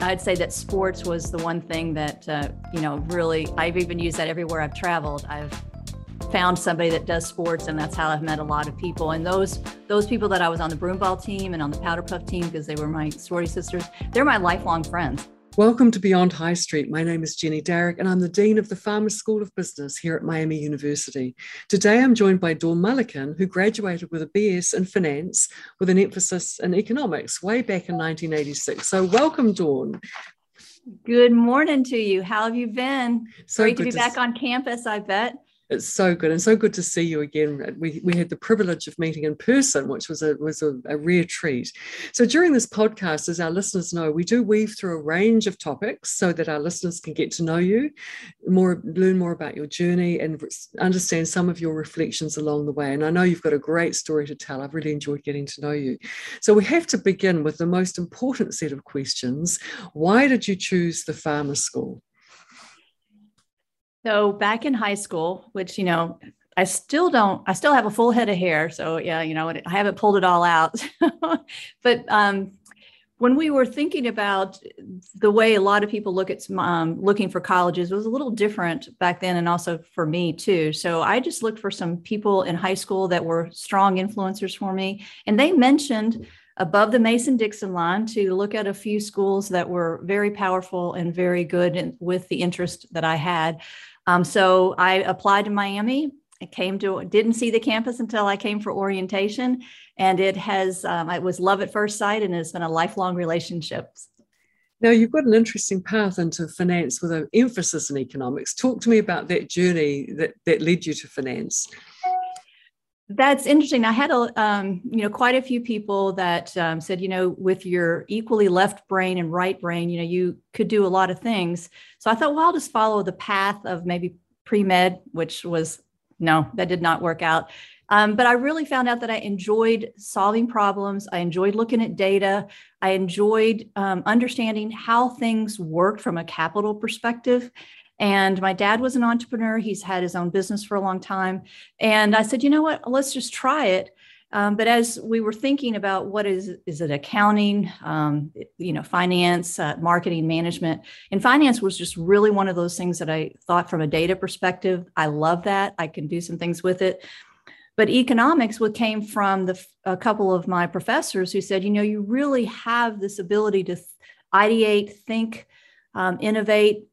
I'd 0.00 0.20
say 0.20 0.34
that 0.36 0.52
sports 0.52 1.04
was 1.04 1.30
the 1.30 1.38
one 1.38 1.60
thing 1.60 1.92
that, 1.94 2.28
uh, 2.28 2.48
you 2.72 2.80
know, 2.80 2.98
really, 3.08 3.48
I've 3.56 3.76
even 3.76 3.98
used 3.98 4.16
that 4.18 4.28
everywhere 4.28 4.60
I've 4.60 4.74
traveled. 4.74 5.26
I've 5.28 5.52
found 6.30 6.58
somebody 6.58 6.90
that 6.90 7.06
does 7.06 7.26
sports 7.26 7.68
and 7.68 7.78
that's 7.78 7.96
how 7.96 8.08
I've 8.08 8.22
met 8.22 8.38
a 8.38 8.44
lot 8.44 8.68
of 8.68 8.76
people. 8.76 9.12
And 9.12 9.24
those 9.24 9.60
those 9.86 10.06
people 10.06 10.28
that 10.28 10.42
I 10.42 10.48
was 10.48 10.60
on 10.60 10.68
the 10.70 10.76
broomball 10.76 11.22
team 11.22 11.54
and 11.54 11.62
on 11.62 11.70
the 11.70 11.78
powder 11.78 12.02
puff 12.02 12.26
team 12.26 12.42
because 12.42 12.66
they 12.66 12.74
were 12.74 12.86
my 12.86 13.08
sorority 13.08 13.50
sisters, 13.50 13.84
they're 14.12 14.24
my 14.24 14.36
lifelong 14.36 14.84
friends. 14.84 15.28
Welcome 15.56 15.90
to 15.90 15.98
Beyond 15.98 16.32
High 16.32 16.54
Street. 16.54 16.90
My 16.90 17.02
name 17.02 17.22
is 17.22 17.34
Jenny 17.34 17.60
Darroch, 17.60 17.98
and 17.98 18.08
I'm 18.08 18.20
the 18.20 18.28
Dean 18.28 18.58
of 18.58 18.68
the 18.68 18.76
Farmer 18.76 19.08
School 19.08 19.42
of 19.42 19.54
Business 19.56 19.98
here 19.98 20.14
at 20.14 20.22
Miami 20.22 20.58
University. 20.58 21.34
Today, 21.68 22.00
I'm 22.00 22.14
joined 22.14 22.40
by 22.40 22.54
Dawn 22.54 22.78
Mulliken, 22.78 23.36
who 23.36 23.46
graduated 23.46 24.10
with 24.12 24.22
a 24.22 24.26
BS 24.26 24.74
in 24.74 24.84
Finance 24.84 25.48
with 25.80 25.90
an 25.90 25.98
emphasis 25.98 26.60
in 26.60 26.74
economics 26.74 27.42
way 27.42 27.62
back 27.62 27.88
in 27.88 27.96
1986. 27.96 28.88
So, 28.88 29.04
welcome, 29.04 29.52
Dawn. 29.52 30.00
Good 31.04 31.32
morning 31.32 31.84
to 31.84 31.96
you. 31.96 32.22
How 32.22 32.44
have 32.44 32.54
you 32.54 32.68
been? 32.68 33.26
So 33.46 33.64
Great 33.64 33.76
to 33.78 33.84
be 33.84 33.90
to 33.90 33.96
back 33.96 34.16
on 34.16 34.34
campus, 34.34 34.86
I 34.86 35.00
bet. 35.00 35.34
It's 35.70 35.88
so 35.88 36.14
good 36.14 36.30
and 36.30 36.40
so 36.40 36.56
good 36.56 36.72
to 36.74 36.82
see 36.82 37.02
you 37.02 37.20
again. 37.20 37.76
We, 37.78 38.00
we 38.02 38.16
had 38.16 38.30
the 38.30 38.36
privilege 38.36 38.86
of 38.86 38.98
meeting 38.98 39.24
in 39.24 39.36
person, 39.36 39.86
which 39.86 40.08
was 40.08 40.22
a 40.22 40.34
was 40.36 40.62
a, 40.62 40.74
a, 40.86 40.96
rare 40.96 41.24
treat. 41.24 41.70
So 42.12 42.24
during 42.24 42.52
this 42.52 42.66
podcast, 42.66 43.28
as 43.28 43.38
our 43.38 43.50
listeners 43.50 43.92
know, 43.92 44.10
we 44.10 44.24
do 44.24 44.42
weave 44.42 44.74
through 44.78 44.98
a 44.98 45.02
range 45.02 45.46
of 45.46 45.58
topics 45.58 46.16
so 46.16 46.32
that 46.32 46.48
our 46.48 46.58
listeners 46.58 47.00
can 47.00 47.12
get 47.12 47.30
to 47.32 47.42
know 47.42 47.58
you, 47.58 47.90
more 48.46 48.80
learn 48.84 49.18
more 49.18 49.32
about 49.32 49.56
your 49.56 49.66
journey, 49.66 50.20
and 50.20 50.42
understand 50.80 51.28
some 51.28 51.50
of 51.50 51.60
your 51.60 51.74
reflections 51.74 52.38
along 52.38 52.64
the 52.64 52.72
way. 52.72 52.94
And 52.94 53.04
I 53.04 53.10
know 53.10 53.24
you've 53.24 53.42
got 53.42 53.52
a 53.52 53.58
great 53.58 53.94
story 53.94 54.26
to 54.26 54.34
tell. 54.34 54.62
I've 54.62 54.74
really 54.74 54.92
enjoyed 54.92 55.22
getting 55.22 55.44
to 55.44 55.60
know 55.60 55.72
you. 55.72 55.98
So 56.40 56.54
we 56.54 56.64
have 56.64 56.86
to 56.88 56.98
begin 56.98 57.44
with 57.44 57.58
the 57.58 57.66
most 57.66 57.98
important 57.98 58.54
set 58.54 58.72
of 58.72 58.84
questions. 58.84 59.58
Why 59.92 60.28
did 60.28 60.48
you 60.48 60.56
choose 60.56 61.04
the 61.04 61.12
farmer 61.12 61.54
school? 61.54 62.02
So 64.08 64.32
back 64.32 64.64
in 64.64 64.72
high 64.72 64.94
school, 64.94 65.50
which, 65.52 65.76
you 65.76 65.84
know, 65.84 66.18
I 66.56 66.64
still 66.64 67.10
don't, 67.10 67.42
I 67.46 67.52
still 67.52 67.74
have 67.74 67.84
a 67.84 67.90
full 67.90 68.10
head 68.10 68.30
of 68.30 68.38
hair. 68.38 68.70
So 68.70 68.96
yeah, 68.96 69.20
you 69.20 69.34
know, 69.34 69.50
I 69.50 69.60
haven't 69.66 69.98
pulled 69.98 70.16
it 70.16 70.24
all 70.24 70.44
out. 70.44 70.82
but 71.82 72.06
um, 72.08 72.52
when 73.18 73.36
we 73.36 73.50
were 73.50 73.66
thinking 73.66 74.06
about 74.06 74.58
the 75.14 75.30
way 75.30 75.56
a 75.56 75.60
lot 75.60 75.84
of 75.84 75.90
people 75.90 76.14
look 76.14 76.30
at 76.30 76.40
um, 76.56 76.98
looking 76.98 77.28
for 77.28 77.38
colleges, 77.38 77.90
was 77.90 78.06
a 78.06 78.08
little 78.08 78.30
different 78.30 78.98
back 78.98 79.20
then 79.20 79.36
and 79.36 79.46
also 79.46 79.78
for 79.92 80.06
me 80.06 80.32
too. 80.32 80.72
So 80.72 81.02
I 81.02 81.20
just 81.20 81.42
looked 81.42 81.58
for 81.58 81.70
some 81.70 81.98
people 81.98 82.44
in 82.44 82.54
high 82.54 82.72
school 82.72 83.08
that 83.08 83.26
were 83.26 83.50
strong 83.52 83.96
influencers 83.96 84.56
for 84.56 84.72
me. 84.72 85.04
And 85.26 85.38
they 85.38 85.52
mentioned 85.52 86.26
above 86.58 86.92
the 86.92 86.98
Mason 86.98 87.36
Dixon 87.36 87.72
line 87.72 88.06
to 88.06 88.34
look 88.34 88.54
at 88.54 88.66
a 88.66 88.74
few 88.74 89.00
schools 89.00 89.48
that 89.50 89.68
were 89.68 90.00
very 90.04 90.30
powerful 90.30 90.94
and 90.94 91.14
very 91.14 91.44
good 91.44 91.96
with 92.00 92.28
the 92.28 92.40
interest 92.40 92.92
that 92.92 93.04
I 93.04 93.16
had. 93.16 93.60
Um, 94.08 94.24
so 94.24 94.74
I 94.78 94.94
applied 94.94 95.44
to 95.44 95.50
Miami. 95.50 96.12
I 96.40 96.46
came 96.46 96.78
to 96.78 97.04
didn't 97.04 97.34
see 97.34 97.50
the 97.50 97.60
campus 97.60 98.00
until 98.00 98.24
I 98.24 98.38
came 98.38 98.58
for 98.58 98.72
orientation, 98.72 99.60
and 99.98 100.18
it 100.18 100.34
has 100.34 100.82
um, 100.86 101.10
it 101.10 101.22
was 101.22 101.38
love 101.38 101.60
at 101.60 101.74
first 101.74 101.98
sight, 101.98 102.22
and 102.22 102.34
it's 102.34 102.52
been 102.52 102.62
a 102.62 102.70
lifelong 102.70 103.16
relationship. 103.16 103.90
Now 104.80 104.90
you've 104.90 105.10
got 105.10 105.24
an 105.24 105.34
interesting 105.34 105.82
path 105.82 106.18
into 106.18 106.48
finance 106.48 107.02
with 107.02 107.12
an 107.12 107.28
emphasis 107.34 107.90
in 107.90 107.98
economics. 107.98 108.54
Talk 108.54 108.80
to 108.82 108.88
me 108.88 108.96
about 108.96 109.28
that 109.28 109.50
journey 109.50 110.10
that 110.16 110.32
that 110.46 110.62
led 110.62 110.86
you 110.86 110.94
to 110.94 111.06
finance. 111.06 111.68
That's 113.10 113.46
interesting. 113.46 113.86
I 113.86 113.92
had 113.92 114.10
a, 114.10 114.30
um, 114.40 114.82
you 114.90 115.02
know, 115.02 115.08
quite 115.08 115.34
a 115.34 115.40
few 115.40 115.62
people 115.62 116.12
that 116.14 116.54
um, 116.58 116.78
said, 116.80 117.00
you 117.00 117.08
know, 117.08 117.30
with 117.30 117.64
your 117.64 118.04
equally 118.06 118.48
left 118.48 118.86
brain 118.86 119.16
and 119.16 119.32
right 119.32 119.58
brain, 119.58 119.88
you 119.88 119.98
know, 119.98 120.04
you 120.04 120.36
could 120.52 120.68
do 120.68 120.84
a 120.84 120.88
lot 120.88 121.10
of 121.10 121.18
things. 121.18 121.70
So 121.98 122.10
I 122.10 122.14
thought, 122.14 122.34
well, 122.34 122.44
I'll 122.46 122.52
just 122.52 122.70
follow 122.70 123.02
the 123.02 123.12
path 123.12 123.64
of 123.64 123.86
maybe 123.86 124.16
pre 124.44 124.62
med, 124.62 125.00
which 125.12 125.42
was 125.42 125.80
no, 126.20 126.50
that 126.54 126.68
did 126.68 126.82
not 126.82 127.00
work 127.00 127.22
out. 127.22 127.50
Um, 127.88 128.14
but 128.16 128.26
I 128.26 128.32
really 128.32 128.64
found 128.64 128.88
out 128.88 129.00
that 129.00 129.10
I 129.10 129.16
enjoyed 129.16 129.92
solving 129.96 130.46
problems. 130.46 131.08
I 131.12 131.18
enjoyed 131.18 131.54
looking 131.54 131.82
at 131.82 131.96
data. 131.96 132.46
I 132.82 132.90
enjoyed 132.90 133.70
um, 133.76 134.02
understanding 134.06 134.70
how 134.70 135.10
things 135.10 135.58
worked 135.58 136.00
from 136.00 136.18
a 136.18 136.24
capital 136.24 136.74
perspective. 136.74 137.50
And 137.98 138.40
my 138.40 138.52
dad 138.52 138.80
was 138.80 138.94
an 138.94 139.02
entrepreneur. 139.02 139.58
He's 139.58 139.82
had 139.82 140.02
his 140.02 140.14
own 140.14 140.30
business 140.30 140.64
for 140.64 140.76
a 140.76 140.80
long 140.80 141.00
time. 141.00 141.42
And 141.80 142.14
I 142.14 142.22
said, 142.22 142.42
you 142.42 142.50
know 142.50 142.62
what? 142.62 142.88
Let's 142.88 143.12
just 143.12 143.32
try 143.32 143.66
it. 143.66 143.90
Um, 144.30 144.56
but 144.56 144.68
as 144.68 145.00
we 145.02 145.20
were 145.20 145.32
thinking 145.32 145.74
about 145.74 146.06
what 146.06 146.26
is 146.26 146.50
is 146.66 146.82
it 146.82 146.90
accounting, 146.90 147.72
um, 147.82 148.30
you 148.58 148.74
know, 148.74 148.82
finance, 148.82 149.58
uh, 149.58 149.76
marketing, 149.80 150.26
management, 150.26 150.82
and 151.10 151.22
finance 151.22 151.62
was 151.62 151.78
just 151.78 151.96
really 151.96 152.30
one 152.30 152.46
of 152.46 152.54
those 152.54 152.76
things 152.76 152.98
that 152.98 153.08
I 153.08 153.32
thought 153.46 153.70
from 153.70 153.80
a 153.80 153.86
data 153.86 154.14
perspective. 154.14 154.84
I 154.96 155.06
love 155.06 155.44
that. 155.44 155.74
I 155.78 155.86
can 155.86 156.08
do 156.08 156.20
some 156.20 156.36
things 156.36 156.62
with 156.62 156.82
it. 156.82 157.02
But 157.78 157.88
economics, 157.88 158.58
what 158.58 158.74
came 158.74 159.00
from 159.00 159.46
the 159.46 159.64
a 159.84 159.96
couple 159.96 160.34
of 160.34 160.48
my 160.48 160.66
professors 160.66 161.32
who 161.32 161.40
said, 161.40 161.62
you 161.62 161.70
know, 161.70 161.80
you 161.80 162.02
really 162.02 162.44
have 162.46 163.00
this 163.00 163.20
ability 163.20 163.62
to 163.64 163.76
ideate, 164.34 164.92
think, 164.92 165.46
um, 165.94 166.18
innovate, 166.20 166.88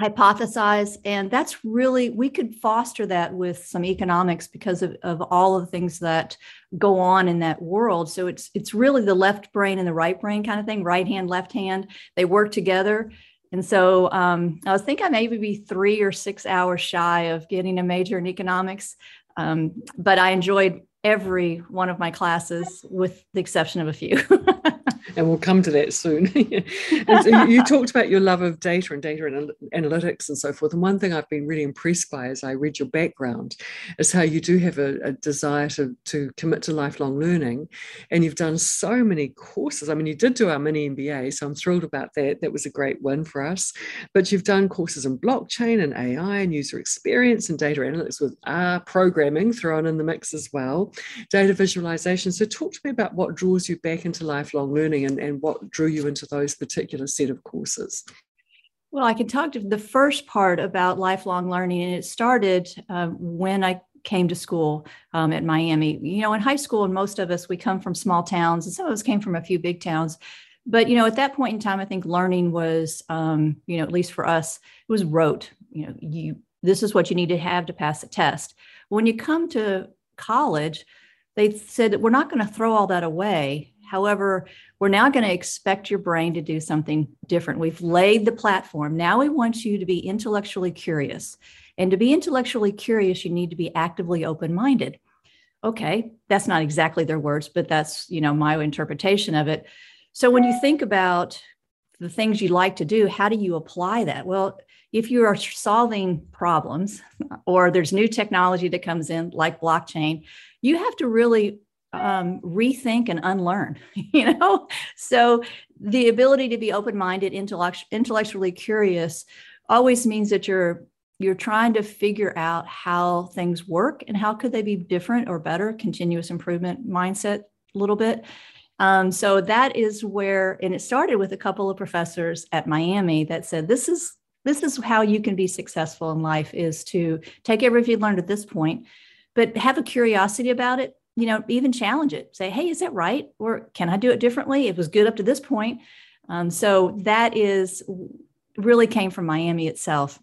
hypothesize 0.00 0.96
and 1.04 1.30
that's 1.30 1.64
really 1.64 2.10
we 2.10 2.28
could 2.28 2.54
foster 2.56 3.06
that 3.06 3.32
with 3.32 3.64
some 3.64 3.84
economics 3.84 4.48
because 4.48 4.82
of, 4.82 4.96
of 5.02 5.20
all 5.20 5.56
of 5.56 5.66
the 5.66 5.70
things 5.70 6.00
that 6.00 6.36
go 6.78 6.98
on 6.98 7.28
in 7.28 7.40
that 7.40 7.60
world. 7.60 8.10
So 8.10 8.26
it's 8.26 8.50
it's 8.54 8.72
really 8.74 9.04
the 9.04 9.14
left 9.14 9.52
brain 9.52 9.78
and 9.78 9.86
the 9.86 9.92
right 9.92 10.18
brain 10.18 10.42
kind 10.42 10.58
of 10.58 10.66
thing 10.66 10.82
right 10.82 11.06
hand 11.06 11.28
left 11.28 11.52
hand 11.52 11.88
they 12.16 12.24
work 12.24 12.50
together. 12.50 13.12
And 13.52 13.62
so 13.62 14.10
um, 14.10 14.60
i 14.66 14.72
was 14.72 14.80
thinking 14.80 15.06
i 15.06 15.10
maybe 15.10 15.36
be 15.36 15.56
three 15.56 16.00
or 16.00 16.10
six 16.10 16.46
hours 16.46 16.80
shy 16.80 17.24
of 17.34 17.48
getting 17.50 17.78
a 17.78 17.82
major 17.82 18.16
in 18.18 18.26
economics 18.26 18.96
um, 19.36 19.72
but 19.96 20.18
i 20.18 20.30
enjoyed 20.30 20.80
every 21.04 21.56
one 21.68 21.88
of 21.88 21.98
my 21.98 22.10
classes 22.10 22.84
with 22.90 23.24
the 23.34 23.40
exception 23.40 23.80
of 23.80 23.88
a 23.88 23.92
few 23.92 24.18
and 25.16 25.28
we'll 25.28 25.38
come 25.38 25.62
to 25.62 25.70
that 25.72 25.92
soon. 25.92 26.26
so 27.22 27.44
you 27.44 27.62
talked 27.64 27.90
about 27.90 28.08
your 28.08 28.20
love 28.20 28.42
of 28.42 28.60
data 28.60 28.92
and 28.92 29.02
data 29.02 29.26
and 29.26 29.50
analytics 29.74 30.28
and 30.28 30.38
so 30.38 30.52
forth. 30.52 30.72
And 30.72 30.82
one 30.82 30.98
thing 30.98 31.12
I've 31.12 31.28
been 31.28 31.46
really 31.46 31.62
impressed 31.62 32.10
by 32.10 32.28
as 32.28 32.44
I 32.44 32.52
read 32.52 32.78
your 32.78 32.88
background 32.88 33.56
is 33.98 34.12
how 34.12 34.22
you 34.22 34.40
do 34.40 34.58
have 34.58 34.78
a, 34.78 34.96
a 35.02 35.12
desire 35.12 35.68
to, 35.70 35.96
to 36.06 36.30
commit 36.36 36.62
to 36.62 36.72
lifelong 36.72 37.18
learning. 37.18 37.68
And 38.10 38.24
you've 38.24 38.34
done 38.34 38.58
so 38.58 39.02
many 39.02 39.28
courses. 39.30 39.88
I 39.88 39.94
mean, 39.94 40.06
you 40.06 40.14
did 40.14 40.34
do 40.34 40.50
our 40.50 40.58
mini 40.58 40.88
MBA, 40.88 41.34
so 41.34 41.46
I'm 41.46 41.54
thrilled 41.54 41.84
about 41.84 42.14
that. 42.14 42.40
That 42.40 42.52
was 42.52 42.66
a 42.66 42.70
great 42.70 43.02
win 43.02 43.24
for 43.24 43.42
us. 43.42 43.72
But 44.14 44.30
you've 44.30 44.44
done 44.44 44.68
courses 44.68 45.06
in 45.06 45.18
blockchain 45.18 45.82
and 45.82 45.94
AI 45.94 46.38
and 46.38 46.54
user 46.54 46.78
experience 46.78 47.50
and 47.50 47.58
data 47.58 47.80
analytics 47.80 48.20
with 48.20 48.36
R 48.44 48.80
programming 48.80 49.52
thrown 49.52 49.86
in 49.86 49.98
the 49.98 50.04
mix 50.04 50.34
as 50.34 50.48
well, 50.52 50.92
data 51.30 51.52
visualization. 51.52 52.32
So 52.32 52.44
talk 52.44 52.72
to 52.72 52.80
me 52.84 52.90
about 52.90 53.14
what 53.14 53.34
draws 53.34 53.68
you 53.68 53.76
back 53.78 54.04
into 54.04 54.24
lifelong 54.24 54.72
learning 54.72 54.91
learning 54.92 55.06
and, 55.06 55.18
and 55.18 55.42
what 55.42 55.70
drew 55.70 55.86
you 55.86 56.06
into 56.06 56.26
those 56.26 56.54
particular 56.54 57.06
set 57.06 57.30
of 57.30 57.42
courses? 57.44 58.04
Well, 58.90 59.04
I 59.04 59.14
can 59.14 59.26
talk 59.26 59.52
to 59.52 59.60
the 59.60 59.78
first 59.78 60.26
part 60.26 60.60
about 60.60 60.98
lifelong 60.98 61.48
learning, 61.48 61.82
and 61.82 61.94
it 61.94 62.04
started 62.04 62.68
um, 62.90 63.16
when 63.18 63.64
I 63.64 63.80
came 64.04 64.28
to 64.28 64.34
school 64.34 64.86
um, 65.14 65.32
at 65.32 65.44
Miami. 65.44 65.98
You 66.02 66.22
know, 66.22 66.34
in 66.34 66.40
high 66.40 66.56
school, 66.56 66.84
and 66.84 66.92
most 66.92 67.18
of 67.18 67.30
us, 67.30 67.48
we 67.48 67.56
come 67.56 67.80
from 67.80 67.94
small 67.94 68.22
towns, 68.22 68.66
and 68.66 68.74
some 68.74 68.86
of 68.86 68.92
us 68.92 69.02
came 69.02 69.20
from 69.20 69.34
a 69.34 69.42
few 69.42 69.58
big 69.58 69.80
towns. 69.80 70.18
But 70.66 70.88
you 70.88 70.96
know, 70.96 71.06
at 71.06 71.16
that 71.16 71.34
point 71.34 71.54
in 71.54 71.60
time, 71.60 71.80
I 71.80 71.86
think 71.86 72.04
learning 72.04 72.52
was, 72.52 73.02
um, 73.08 73.56
you 73.66 73.78
know, 73.78 73.84
at 73.84 73.92
least 73.92 74.12
for 74.12 74.28
us, 74.28 74.56
it 74.56 74.92
was 74.92 75.04
rote. 75.04 75.50
You 75.70 75.86
know, 75.86 75.94
you 76.00 76.36
this 76.62 76.82
is 76.82 76.94
what 76.94 77.08
you 77.08 77.16
need 77.16 77.30
to 77.30 77.38
have 77.38 77.66
to 77.66 77.72
pass 77.72 78.02
a 78.02 78.08
test. 78.08 78.54
When 78.90 79.06
you 79.06 79.16
come 79.16 79.48
to 79.50 79.88
college, 80.16 80.84
they 81.34 81.50
said 81.50 81.92
that 81.92 82.00
we're 82.02 82.10
not 82.10 82.28
going 82.28 82.46
to 82.46 82.52
throw 82.52 82.74
all 82.74 82.88
that 82.88 83.02
away 83.04 83.71
However, 83.92 84.46
we're 84.78 84.88
now 84.88 85.10
going 85.10 85.26
to 85.26 85.32
expect 85.32 85.90
your 85.90 85.98
brain 85.98 86.32
to 86.32 86.40
do 86.40 86.60
something 86.60 87.08
different. 87.26 87.60
We've 87.60 87.82
laid 87.82 88.24
the 88.24 88.32
platform. 88.32 88.96
Now 88.96 89.18
we 89.18 89.28
want 89.28 89.66
you 89.66 89.76
to 89.76 89.84
be 89.84 89.98
intellectually 89.98 90.70
curious. 90.70 91.36
And 91.76 91.90
to 91.90 91.98
be 91.98 92.14
intellectually 92.14 92.72
curious, 92.72 93.22
you 93.22 93.30
need 93.30 93.50
to 93.50 93.56
be 93.56 93.74
actively 93.74 94.24
open 94.24 94.54
minded. 94.54 94.98
Okay, 95.62 96.12
that's 96.30 96.46
not 96.46 96.62
exactly 96.62 97.04
their 97.04 97.18
words, 97.18 97.50
but 97.50 97.68
that's, 97.68 98.08
you 98.08 98.22
know, 98.22 98.32
my 98.32 98.58
interpretation 98.64 99.34
of 99.34 99.46
it. 99.46 99.66
So 100.14 100.30
when 100.30 100.44
you 100.44 100.58
think 100.58 100.80
about 100.80 101.38
the 102.00 102.08
things 102.08 102.40
you 102.40 102.48
like 102.48 102.76
to 102.76 102.86
do, 102.86 103.08
how 103.08 103.28
do 103.28 103.36
you 103.36 103.56
apply 103.56 104.04
that? 104.04 104.24
Well, 104.24 104.58
if 104.90 105.10
you 105.10 105.26
are 105.26 105.36
solving 105.36 106.26
problems 106.32 107.02
or 107.44 107.70
there's 107.70 107.92
new 107.92 108.08
technology 108.08 108.68
that 108.68 108.82
comes 108.82 109.10
in 109.10 109.30
like 109.34 109.60
blockchain, 109.60 110.24
you 110.62 110.78
have 110.78 110.96
to 110.96 111.08
really 111.08 111.58
um, 111.92 112.40
rethink 112.40 113.08
and 113.08 113.20
unlearn 113.22 113.78
you 113.94 114.32
know? 114.34 114.68
So 114.96 115.42
the 115.80 116.08
ability 116.08 116.48
to 116.50 116.58
be 116.58 116.72
open-minded 116.72 117.32
intellect- 117.32 117.86
intellectually 117.90 118.52
curious 118.52 119.24
always 119.68 120.06
means 120.06 120.30
that 120.30 120.48
you're 120.48 120.84
you're 121.18 121.34
trying 121.36 121.72
to 121.74 121.82
figure 121.84 122.36
out 122.36 122.66
how 122.66 123.24
things 123.34 123.68
work 123.68 124.02
and 124.08 124.16
how 124.16 124.34
could 124.34 124.50
they 124.50 124.62
be 124.62 124.74
different 124.74 125.28
or 125.28 125.38
better 125.38 125.72
continuous 125.72 126.30
improvement 126.30 126.88
mindset 126.88 127.44
a 127.74 127.78
little 127.78 127.94
bit. 127.94 128.24
Um, 128.80 129.12
so 129.12 129.40
that 129.40 129.76
is 129.76 130.04
where, 130.04 130.58
and 130.62 130.74
it 130.74 130.80
started 130.80 131.16
with 131.16 131.32
a 131.32 131.36
couple 131.36 131.70
of 131.70 131.76
professors 131.76 132.46
at 132.50 132.66
Miami 132.66 133.22
that 133.24 133.46
said, 133.46 133.68
this 133.68 133.88
is 133.88 134.16
this 134.44 134.64
is 134.64 134.76
how 134.82 135.02
you 135.02 135.20
can 135.20 135.36
be 135.36 135.46
successful 135.46 136.10
in 136.10 136.20
life 136.20 136.52
is 136.52 136.82
to 136.82 137.20
take 137.44 137.62
everything 137.62 137.92
you've 137.92 138.00
learned 138.00 138.18
at 138.18 138.26
this 138.26 138.44
point, 138.44 138.86
but 139.36 139.56
have 139.56 139.78
a 139.78 139.84
curiosity 139.84 140.50
about 140.50 140.80
it, 140.80 140.96
you 141.16 141.26
know, 141.26 141.44
even 141.48 141.72
challenge 141.72 142.14
it. 142.14 142.34
Say, 142.34 142.50
hey, 142.50 142.68
is 142.68 142.80
that 142.80 142.92
right? 142.92 143.28
Or 143.38 143.70
can 143.74 143.88
I 143.88 143.96
do 143.96 144.10
it 144.10 144.20
differently? 144.20 144.68
It 144.68 144.76
was 144.76 144.88
good 144.88 145.06
up 145.06 145.16
to 145.16 145.22
this 145.22 145.40
point. 145.40 145.80
Um, 146.28 146.50
so 146.50 146.96
that 147.02 147.36
is 147.36 147.82
really 148.56 148.86
came 148.86 149.10
from 149.10 149.26
Miami 149.26 149.66
itself. 149.66 150.18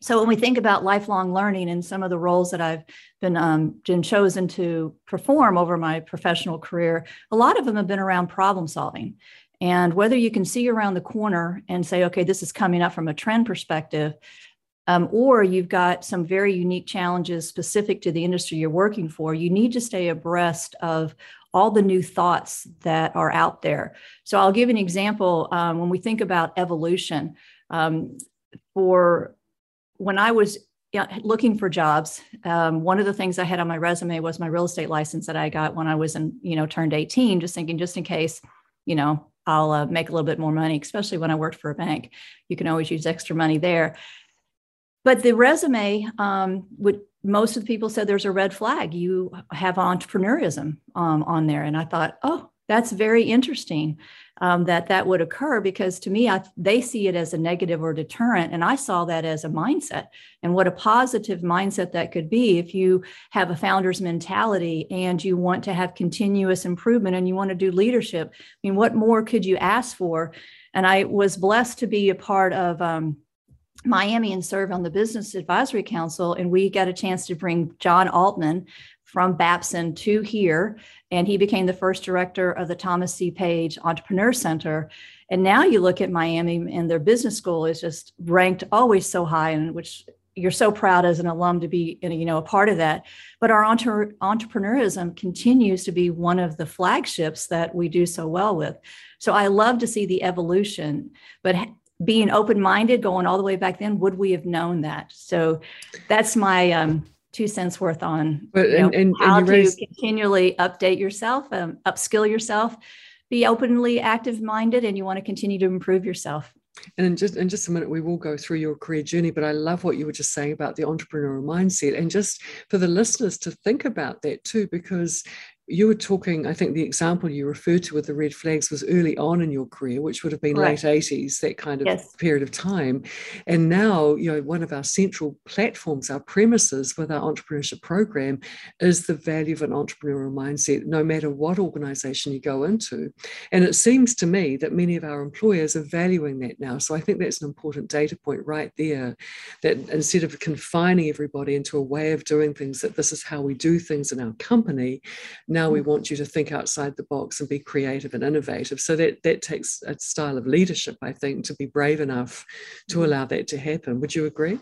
So 0.00 0.18
when 0.18 0.28
we 0.28 0.36
think 0.36 0.58
about 0.58 0.84
lifelong 0.84 1.32
learning 1.32 1.68
and 1.68 1.84
some 1.84 2.04
of 2.04 2.10
the 2.10 2.18
roles 2.18 2.52
that 2.52 2.60
I've 2.60 2.84
been, 3.20 3.36
um, 3.36 3.80
been 3.84 4.02
chosen 4.02 4.46
to 4.48 4.94
perform 5.06 5.58
over 5.58 5.76
my 5.76 6.00
professional 6.00 6.58
career, 6.58 7.04
a 7.32 7.36
lot 7.36 7.58
of 7.58 7.64
them 7.64 7.76
have 7.76 7.88
been 7.88 7.98
around 7.98 8.28
problem 8.28 8.68
solving. 8.68 9.16
And 9.60 9.92
whether 9.92 10.16
you 10.16 10.30
can 10.30 10.44
see 10.44 10.68
around 10.68 10.94
the 10.94 11.00
corner 11.00 11.62
and 11.68 11.84
say, 11.84 12.04
okay, 12.04 12.22
this 12.22 12.44
is 12.44 12.52
coming 12.52 12.80
up 12.80 12.92
from 12.92 13.08
a 13.08 13.14
trend 13.14 13.46
perspective, 13.46 14.14
um, 14.88 15.08
or 15.12 15.42
you've 15.42 15.68
got 15.68 16.02
some 16.02 16.24
very 16.24 16.54
unique 16.54 16.86
challenges 16.86 17.46
specific 17.46 18.00
to 18.02 18.10
the 18.10 18.24
industry 18.24 18.56
you're 18.56 18.70
working 18.70 19.08
for, 19.08 19.34
you 19.34 19.50
need 19.50 19.72
to 19.74 19.82
stay 19.82 20.08
abreast 20.08 20.74
of 20.80 21.14
all 21.52 21.70
the 21.70 21.82
new 21.82 22.02
thoughts 22.02 22.66
that 22.80 23.14
are 23.14 23.30
out 23.30 23.60
there. 23.60 23.94
So 24.24 24.38
I'll 24.38 24.52
give 24.52 24.70
an 24.70 24.78
example. 24.78 25.48
Um, 25.52 25.78
when 25.78 25.90
we 25.90 25.98
think 25.98 26.22
about 26.22 26.54
evolution, 26.56 27.36
um, 27.68 28.16
for 28.72 29.36
when 29.98 30.18
I 30.18 30.32
was 30.32 30.58
looking 31.22 31.58
for 31.58 31.68
jobs, 31.68 32.22
um, 32.44 32.82
one 32.82 32.98
of 32.98 33.04
the 33.04 33.12
things 33.12 33.38
I 33.38 33.44
had 33.44 33.60
on 33.60 33.68
my 33.68 33.76
resume 33.76 34.20
was 34.20 34.38
my 34.38 34.46
real 34.46 34.64
estate 34.64 34.88
license 34.88 35.26
that 35.26 35.36
I 35.36 35.50
got 35.50 35.74
when 35.74 35.86
I 35.86 35.96
was 35.96 36.16
in, 36.16 36.38
you 36.40 36.56
know, 36.56 36.66
turned 36.66 36.94
18, 36.94 37.40
just 37.40 37.54
thinking, 37.54 37.76
just 37.76 37.98
in 37.98 38.04
case, 38.04 38.40
you 38.86 38.94
know, 38.94 39.26
I'll 39.46 39.70
uh, 39.70 39.86
make 39.86 40.08
a 40.08 40.12
little 40.12 40.26
bit 40.26 40.38
more 40.38 40.52
money, 40.52 40.78
especially 40.80 41.18
when 41.18 41.30
I 41.30 41.34
worked 41.34 41.56
for 41.56 41.70
a 41.70 41.74
bank. 41.74 42.10
You 42.48 42.56
can 42.56 42.68
always 42.68 42.90
use 42.90 43.06
extra 43.06 43.36
money 43.36 43.58
there. 43.58 43.96
But 45.04 45.22
the 45.22 45.32
resume 45.32 46.06
um, 46.18 46.66
would 46.78 47.00
most 47.24 47.56
of 47.56 47.62
the 47.62 47.66
people 47.66 47.90
said 47.90 48.06
there's 48.06 48.24
a 48.24 48.30
red 48.30 48.54
flag. 48.54 48.94
You 48.94 49.32
have 49.52 49.74
entrepreneurism 49.74 50.78
um, 50.94 51.22
on 51.24 51.46
there, 51.46 51.64
and 51.64 51.76
I 51.76 51.84
thought, 51.84 52.18
oh, 52.22 52.50
that's 52.68 52.92
very 52.92 53.22
interesting 53.24 53.98
um, 54.40 54.64
that 54.64 54.86
that 54.86 55.06
would 55.06 55.20
occur 55.20 55.60
because 55.60 55.98
to 56.00 56.10
me 56.10 56.28
I, 56.28 56.42
they 56.56 56.80
see 56.80 57.08
it 57.08 57.16
as 57.16 57.32
a 57.32 57.38
negative 57.38 57.82
or 57.82 57.92
deterrent. 57.92 58.52
And 58.52 58.62
i 58.62 58.76
saw 58.76 59.04
that 59.06 59.24
as 59.24 59.44
a 59.44 59.48
mindset 59.48 60.08
and 60.42 60.54
what 60.54 60.66
a 60.66 60.72
positive 60.72 61.40
mindset 61.40 61.92
that 61.92 62.12
could 62.12 62.30
be 62.30 62.58
if 62.58 62.74
you 62.74 63.02
have 63.30 63.50
a 63.50 63.56
founder's 63.56 64.00
mentality 64.00 64.86
and 64.90 65.22
you 65.22 65.36
want 65.36 65.64
to 65.64 65.74
have 65.74 65.94
continuous 65.94 66.64
improvement 66.64 67.16
and 67.16 67.26
you 67.26 67.34
want 67.34 67.48
to 67.48 67.56
do 67.56 67.72
leadership. 67.72 68.32
I 68.32 68.44
mean 68.62 68.76
what 68.76 68.94
more 68.94 69.22
could 69.22 69.44
you 69.44 69.56
ask 69.56 69.96
for? 69.96 70.32
And 70.74 70.86
i 70.86 71.04
was 71.04 71.36
blessed 71.36 71.78
to 71.78 71.86
be 71.86 72.10
a 72.10 72.14
part 72.14 72.52
of 72.52 72.80
um, 72.82 73.16
Miami 73.84 74.32
and 74.32 74.44
serve 74.44 74.72
on 74.72 74.82
the 74.82 74.90
Business 74.90 75.34
Advisory 75.34 75.82
Council. 75.82 76.34
And 76.34 76.50
we 76.50 76.68
got 76.68 76.88
a 76.88 76.92
chance 76.92 77.26
to 77.26 77.34
bring 77.34 77.74
John 77.78 78.08
Altman 78.08 78.66
from 79.04 79.36
Babson 79.36 79.94
to 79.94 80.20
here. 80.20 80.78
And 81.10 81.26
he 81.26 81.36
became 81.36 81.66
the 81.66 81.72
first 81.72 82.04
director 82.04 82.52
of 82.52 82.68
the 82.68 82.74
Thomas 82.74 83.14
C. 83.14 83.30
Page 83.30 83.78
Entrepreneur 83.82 84.32
Center. 84.32 84.90
And 85.30 85.42
now 85.42 85.62
you 85.64 85.80
look 85.80 86.00
at 86.00 86.10
Miami 86.10 86.56
and 86.74 86.90
their 86.90 86.98
business 86.98 87.36
school 87.36 87.66
is 87.66 87.80
just 87.80 88.12
ranked 88.18 88.64
always 88.72 89.08
so 89.08 89.24
high, 89.24 89.50
and 89.50 89.74
which 89.74 90.04
you're 90.38 90.50
so 90.50 90.70
proud 90.70 91.04
as 91.04 91.18
an 91.18 91.26
alum 91.26 91.60
to 91.60 91.68
be 91.68 91.98
you 92.00 92.24
know 92.24 92.38
a 92.38 92.42
part 92.42 92.68
of 92.68 92.76
that 92.76 93.04
but 93.40 93.50
our 93.50 93.64
entre- 93.64 94.12
entrepreneurism 94.20 95.16
continues 95.16 95.84
to 95.84 95.92
be 95.92 96.10
one 96.10 96.38
of 96.38 96.56
the 96.56 96.66
flagships 96.66 97.48
that 97.48 97.74
we 97.74 97.88
do 97.88 98.06
so 98.06 98.26
well 98.26 98.54
with 98.54 98.76
so 99.18 99.32
i 99.32 99.48
love 99.48 99.78
to 99.78 99.86
see 99.86 100.06
the 100.06 100.22
evolution 100.22 101.10
but 101.42 101.56
being 102.04 102.30
open-minded 102.30 103.02
going 103.02 103.26
all 103.26 103.36
the 103.36 103.42
way 103.42 103.56
back 103.56 103.78
then 103.78 103.98
would 103.98 104.14
we 104.14 104.30
have 104.32 104.46
known 104.46 104.82
that 104.82 105.10
so 105.12 105.60
that's 106.08 106.36
my 106.36 106.70
um, 106.72 107.04
two 107.32 107.46
cents 107.46 107.80
worth 107.80 108.02
on 108.02 108.48
but, 108.52 108.66
and, 108.66 108.92
know, 108.92 108.98
and, 108.98 109.14
how 109.20 109.38
and 109.38 109.46
to 109.46 109.52
raised... 109.52 109.78
continually 109.78 110.54
update 110.58 110.98
yourself, 110.98 111.52
um, 111.52 111.78
upskill 111.86 112.28
yourself, 112.28 112.76
be 113.30 113.46
openly 113.46 114.00
active 114.00 114.40
minded, 114.40 114.84
and 114.84 114.96
you 114.96 115.04
want 115.04 115.18
to 115.18 115.24
continue 115.24 115.58
to 115.58 115.66
improve 115.66 116.04
yourself. 116.04 116.52
And 116.96 117.06
in 117.06 117.16
just 117.16 117.36
in 117.36 117.48
just 117.48 117.68
a 117.68 117.72
minute, 117.72 117.90
we 117.90 118.00
will 118.00 118.16
go 118.16 118.36
through 118.36 118.58
your 118.58 118.76
career 118.76 119.02
journey. 119.02 119.30
But 119.30 119.44
I 119.44 119.52
love 119.52 119.84
what 119.84 119.96
you 119.96 120.06
were 120.06 120.12
just 120.12 120.32
saying 120.32 120.52
about 120.52 120.76
the 120.76 120.84
entrepreneurial 120.84 121.44
mindset, 121.44 121.98
and 121.98 122.10
just 122.10 122.42
for 122.70 122.78
the 122.78 122.88
listeners 122.88 123.36
to 123.38 123.50
think 123.50 123.84
about 123.84 124.22
that 124.22 124.44
too, 124.44 124.68
because 124.70 125.24
you 125.68 125.86
were 125.86 125.94
talking, 125.94 126.46
I 126.46 126.54
think 126.54 126.74
the 126.74 126.82
example 126.82 127.28
you 127.28 127.46
referred 127.46 127.82
to 127.84 127.94
with 127.94 128.06
the 128.06 128.14
red 128.14 128.34
flags 128.34 128.70
was 128.70 128.84
early 128.84 129.16
on 129.18 129.42
in 129.42 129.50
your 129.50 129.66
career, 129.66 130.00
which 130.00 130.22
would 130.22 130.32
have 130.32 130.40
been 130.40 130.56
late 130.56 130.80
80s, 130.80 131.40
that 131.40 131.58
kind 131.58 131.82
of 131.82 131.86
yes. 131.86 132.14
period 132.16 132.42
of 132.42 132.50
time. 132.50 133.02
And 133.46 133.68
now, 133.68 134.14
you 134.14 134.32
know, 134.32 134.40
one 134.40 134.62
of 134.62 134.72
our 134.72 134.82
central 134.82 135.36
platforms, 135.44 136.08
our 136.08 136.20
premises 136.20 136.96
with 136.96 137.10
our 137.10 137.20
entrepreneurship 137.20 137.82
program 137.82 138.40
is 138.80 139.06
the 139.06 139.14
value 139.14 139.54
of 139.54 139.62
an 139.62 139.70
entrepreneurial 139.70 140.32
mindset, 140.32 140.86
no 140.86 141.04
matter 141.04 141.28
what 141.28 141.58
organization 141.58 142.32
you 142.32 142.40
go 142.40 142.64
into. 142.64 143.12
And 143.52 143.62
it 143.62 143.74
seems 143.74 144.14
to 144.16 144.26
me 144.26 144.56
that 144.56 144.72
many 144.72 144.96
of 144.96 145.04
our 145.04 145.20
employers 145.20 145.76
are 145.76 145.82
valuing 145.82 146.38
that 146.40 146.58
now. 146.58 146.78
So 146.78 146.94
I 146.94 147.00
think 147.00 147.18
that's 147.18 147.42
an 147.42 147.48
important 147.48 147.88
data 147.88 148.16
point 148.16 148.40
right 148.46 148.72
there 148.78 149.16
that 149.62 149.76
instead 149.90 150.24
of 150.24 150.38
confining 150.40 151.10
everybody 151.10 151.56
into 151.56 151.76
a 151.76 151.82
way 151.82 152.12
of 152.12 152.24
doing 152.24 152.54
things, 152.54 152.80
that 152.80 152.96
this 152.96 153.12
is 153.12 153.22
how 153.22 153.42
we 153.42 153.52
do 153.52 153.78
things 153.78 154.12
in 154.12 154.20
our 154.20 154.32
company 154.38 155.02
now 155.57 155.57
we 155.66 155.80
mm. 155.80 155.84
want 155.84 156.10
you 156.10 156.16
to 156.16 156.24
think 156.24 156.52
outside 156.52 156.96
the 156.96 157.04
box 157.04 157.40
and 157.40 157.48
be 157.48 157.58
creative 157.58 158.14
and 158.14 158.22
innovative. 158.22 158.80
So 158.80 158.96
that 158.96 159.22
that 159.22 159.42
takes 159.42 159.82
a 159.86 159.98
style 159.98 160.38
of 160.38 160.46
leadership, 160.46 160.96
I 161.02 161.12
think, 161.12 161.44
to 161.46 161.54
be 161.54 161.66
brave 161.66 162.00
enough 162.00 162.44
to 162.88 162.98
mm. 162.98 163.04
allow 163.04 163.24
that 163.26 163.48
to 163.48 163.58
happen. 163.58 164.00
Would 164.00 164.14
you 164.14 164.26
agree? 164.26 164.58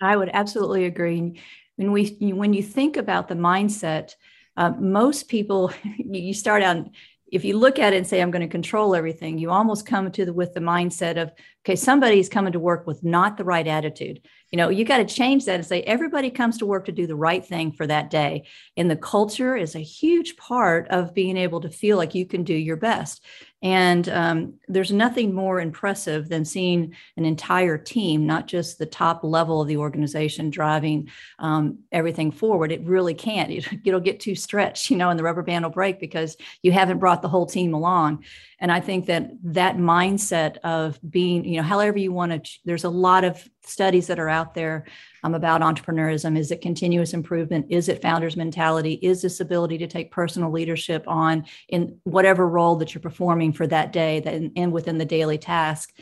I 0.00 0.16
would 0.16 0.30
absolutely 0.32 0.84
agree. 0.84 1.40
When 1.76 1.92
we 1.92 2.16
when 2.20 2.52
you 2.52 2.62
think 2.62 2.96
about 2.96 3.28
the 3.28 3.34
mindset, 3.34 4.14
uh, 4.56 4.70
most 4.70 5.28
people 5.28 5.72
you 5.98 6.34
start 6.34 6.62
out 6.62 6.88
if 7.30 7.46
you 7.46 7.56
look 7.56 7.78
at 7.78 7.94
it 7.94 7.96
and 7.96 8.06
say 8.06 8.20
i'm 8.20 8.30
going 8.30 8.46
to 8.46 8.48
control 8.48 8.94
everything 8.94 9.38
you 9.38 9.50
almost 9.50 9.86
come 9.86 10.12
to 10.12 10.24
the 10.26 10.32
with 10.32 10.52
the 10.52 10.60
mindset 10.60 11.20
of 11.20 11.32
okay 11.64 11.74
somebody's 11.74 12.28
coming 12.28 12.52
to 12.52 12.60
work 12.60 12.86
with 12.86 13.02
not 13.02 13.38
the 13.38 13.44
right 13.44 13.66
attitude 13.66 14.20
you 14.52 14.58
know 14.58 14.68
you 14.68 14.84
got 14.84 14.98
to 14.98 15.04
change 15.06 15.46
that 15.46 15.54
and 15.54 15.66
say 15.66 15.82
everybody 15.82 16.30
comes 16.30 16.58
to 16.58 16.66
work 16.66 16.84
to 16.84 16.92
do 16.92 17.06
the 17.06 17.16
right 17.16 17.44
thing 17.44 17.72
for 17.72 17.86
that 17.86 18.10
day. 18.10 18.44
And 18.76 18.90
the 18.90 18.96
culture 18.96 19.56
is 19.56 19.74
a 19.74 19.80
huge 19.80 20.36
part 20.36 20.86
of 20.88 21.14
being 21.14 21.38
able 21.38 21.62
to 21.62 21.70
feel 21.70 21.96
like 21.96 22.14
you 22.14 22.26
can 22.26 22.44
do 22.44 22.54
your 22.54 22.76
best. 22.76 23.24
And 23.62 24.08
um, 24.08 24.54
there's 24.66 24.92
nothing 24.92 25.32
more 25.32 25.60
impressive 25.60 26.28
than 26.28 26.44
seeing 26.44 26.94
an 27.16 27.24
entire 27.24 27.78
team 27.78 28.26
not 28.26 28.46
just 28.46 28.78
the 28.78 28.86
top 28.86 29.22
level 29.22 29.62
of 29.62 29.68
the 29.68 29.76
organization 29.76 30.50
driving 30.50 31.08
um, 31.38 31.78
everything 31.90 32.30
forward. 32.30 32.72
It 32.72 32.84
really 32.84 33.14
can't. 33.14 33.50
It, 33.50 33.68
it'll 33.84 34.00
get 34.00 34.20
too 34.20 34.34
stretched 34.34 34.90
you 34.90 34.96
know 34.98 35.08
and 35.08 35.18
the 35.18 35.24
rubber 35.24 35.42
band 35.42 35.64
will 35.64 35.70
break 35.70 35.98
because 35.98 36.36
you 36.62 36.72
haven't 36.72 36.98
brought 36.98 37.22
the 37.22 37.28
whole 37.28 37.46
team 37.46 37.72
along. 37.72 38.24
And 38.58 38.70
i 38.70 38.78
think 38.78 39.06
that 39.06 39.30
that 39.42 39.76
mindset 39.76 40.58
of 40.58 41.00
being 41.08 41.44
you 41.44 41.56
know 41.56 41.64
however 41.64 41.98
you 41.98 42.12
want 42.12 42.44
to 42.44 42.58
there's 42.64 42.84
a 42.84 42.90
lot 42.90 43.24
of 43.24 43.48
studies 43.64 44.06
that 44.06 44.18
are 44.18 44.28
out 44.28 44.54
there 44.54 44.84
um, 45.22 45.34
about 45.34 45.60
entrepreneurism 45.60 46.36
is 46.36 46.50
it 46.50 46.60
continuous 46.60 47.14
improvement 47.14 47.66
is 47.70 47.88
it 47.88 48.02
founders 48.02 48.36
mentality 48.36 48.94
is 48.94 49.22
this 49.22 49.40
ability 49.40 49.78
to 49.78 49.86
take 49.86 50.10
personal 50.10 50.50
leadership 50.50 51.04
on 51.06 51.44
in 51.68 51.98
whatever 52.04 52.48
role 52.48 52.76
that 52.76 52.94
you're 52.94 53.02
performing 53.02 53.52
for 53.52 53.66
that 53.66 53.92
day 53.92 54.20
that, 54.20 54.50
and 54.56 54.72
within 54.72 54.98
the 54.98 55.04
daily 55.04 55.38
task 55.38 55.92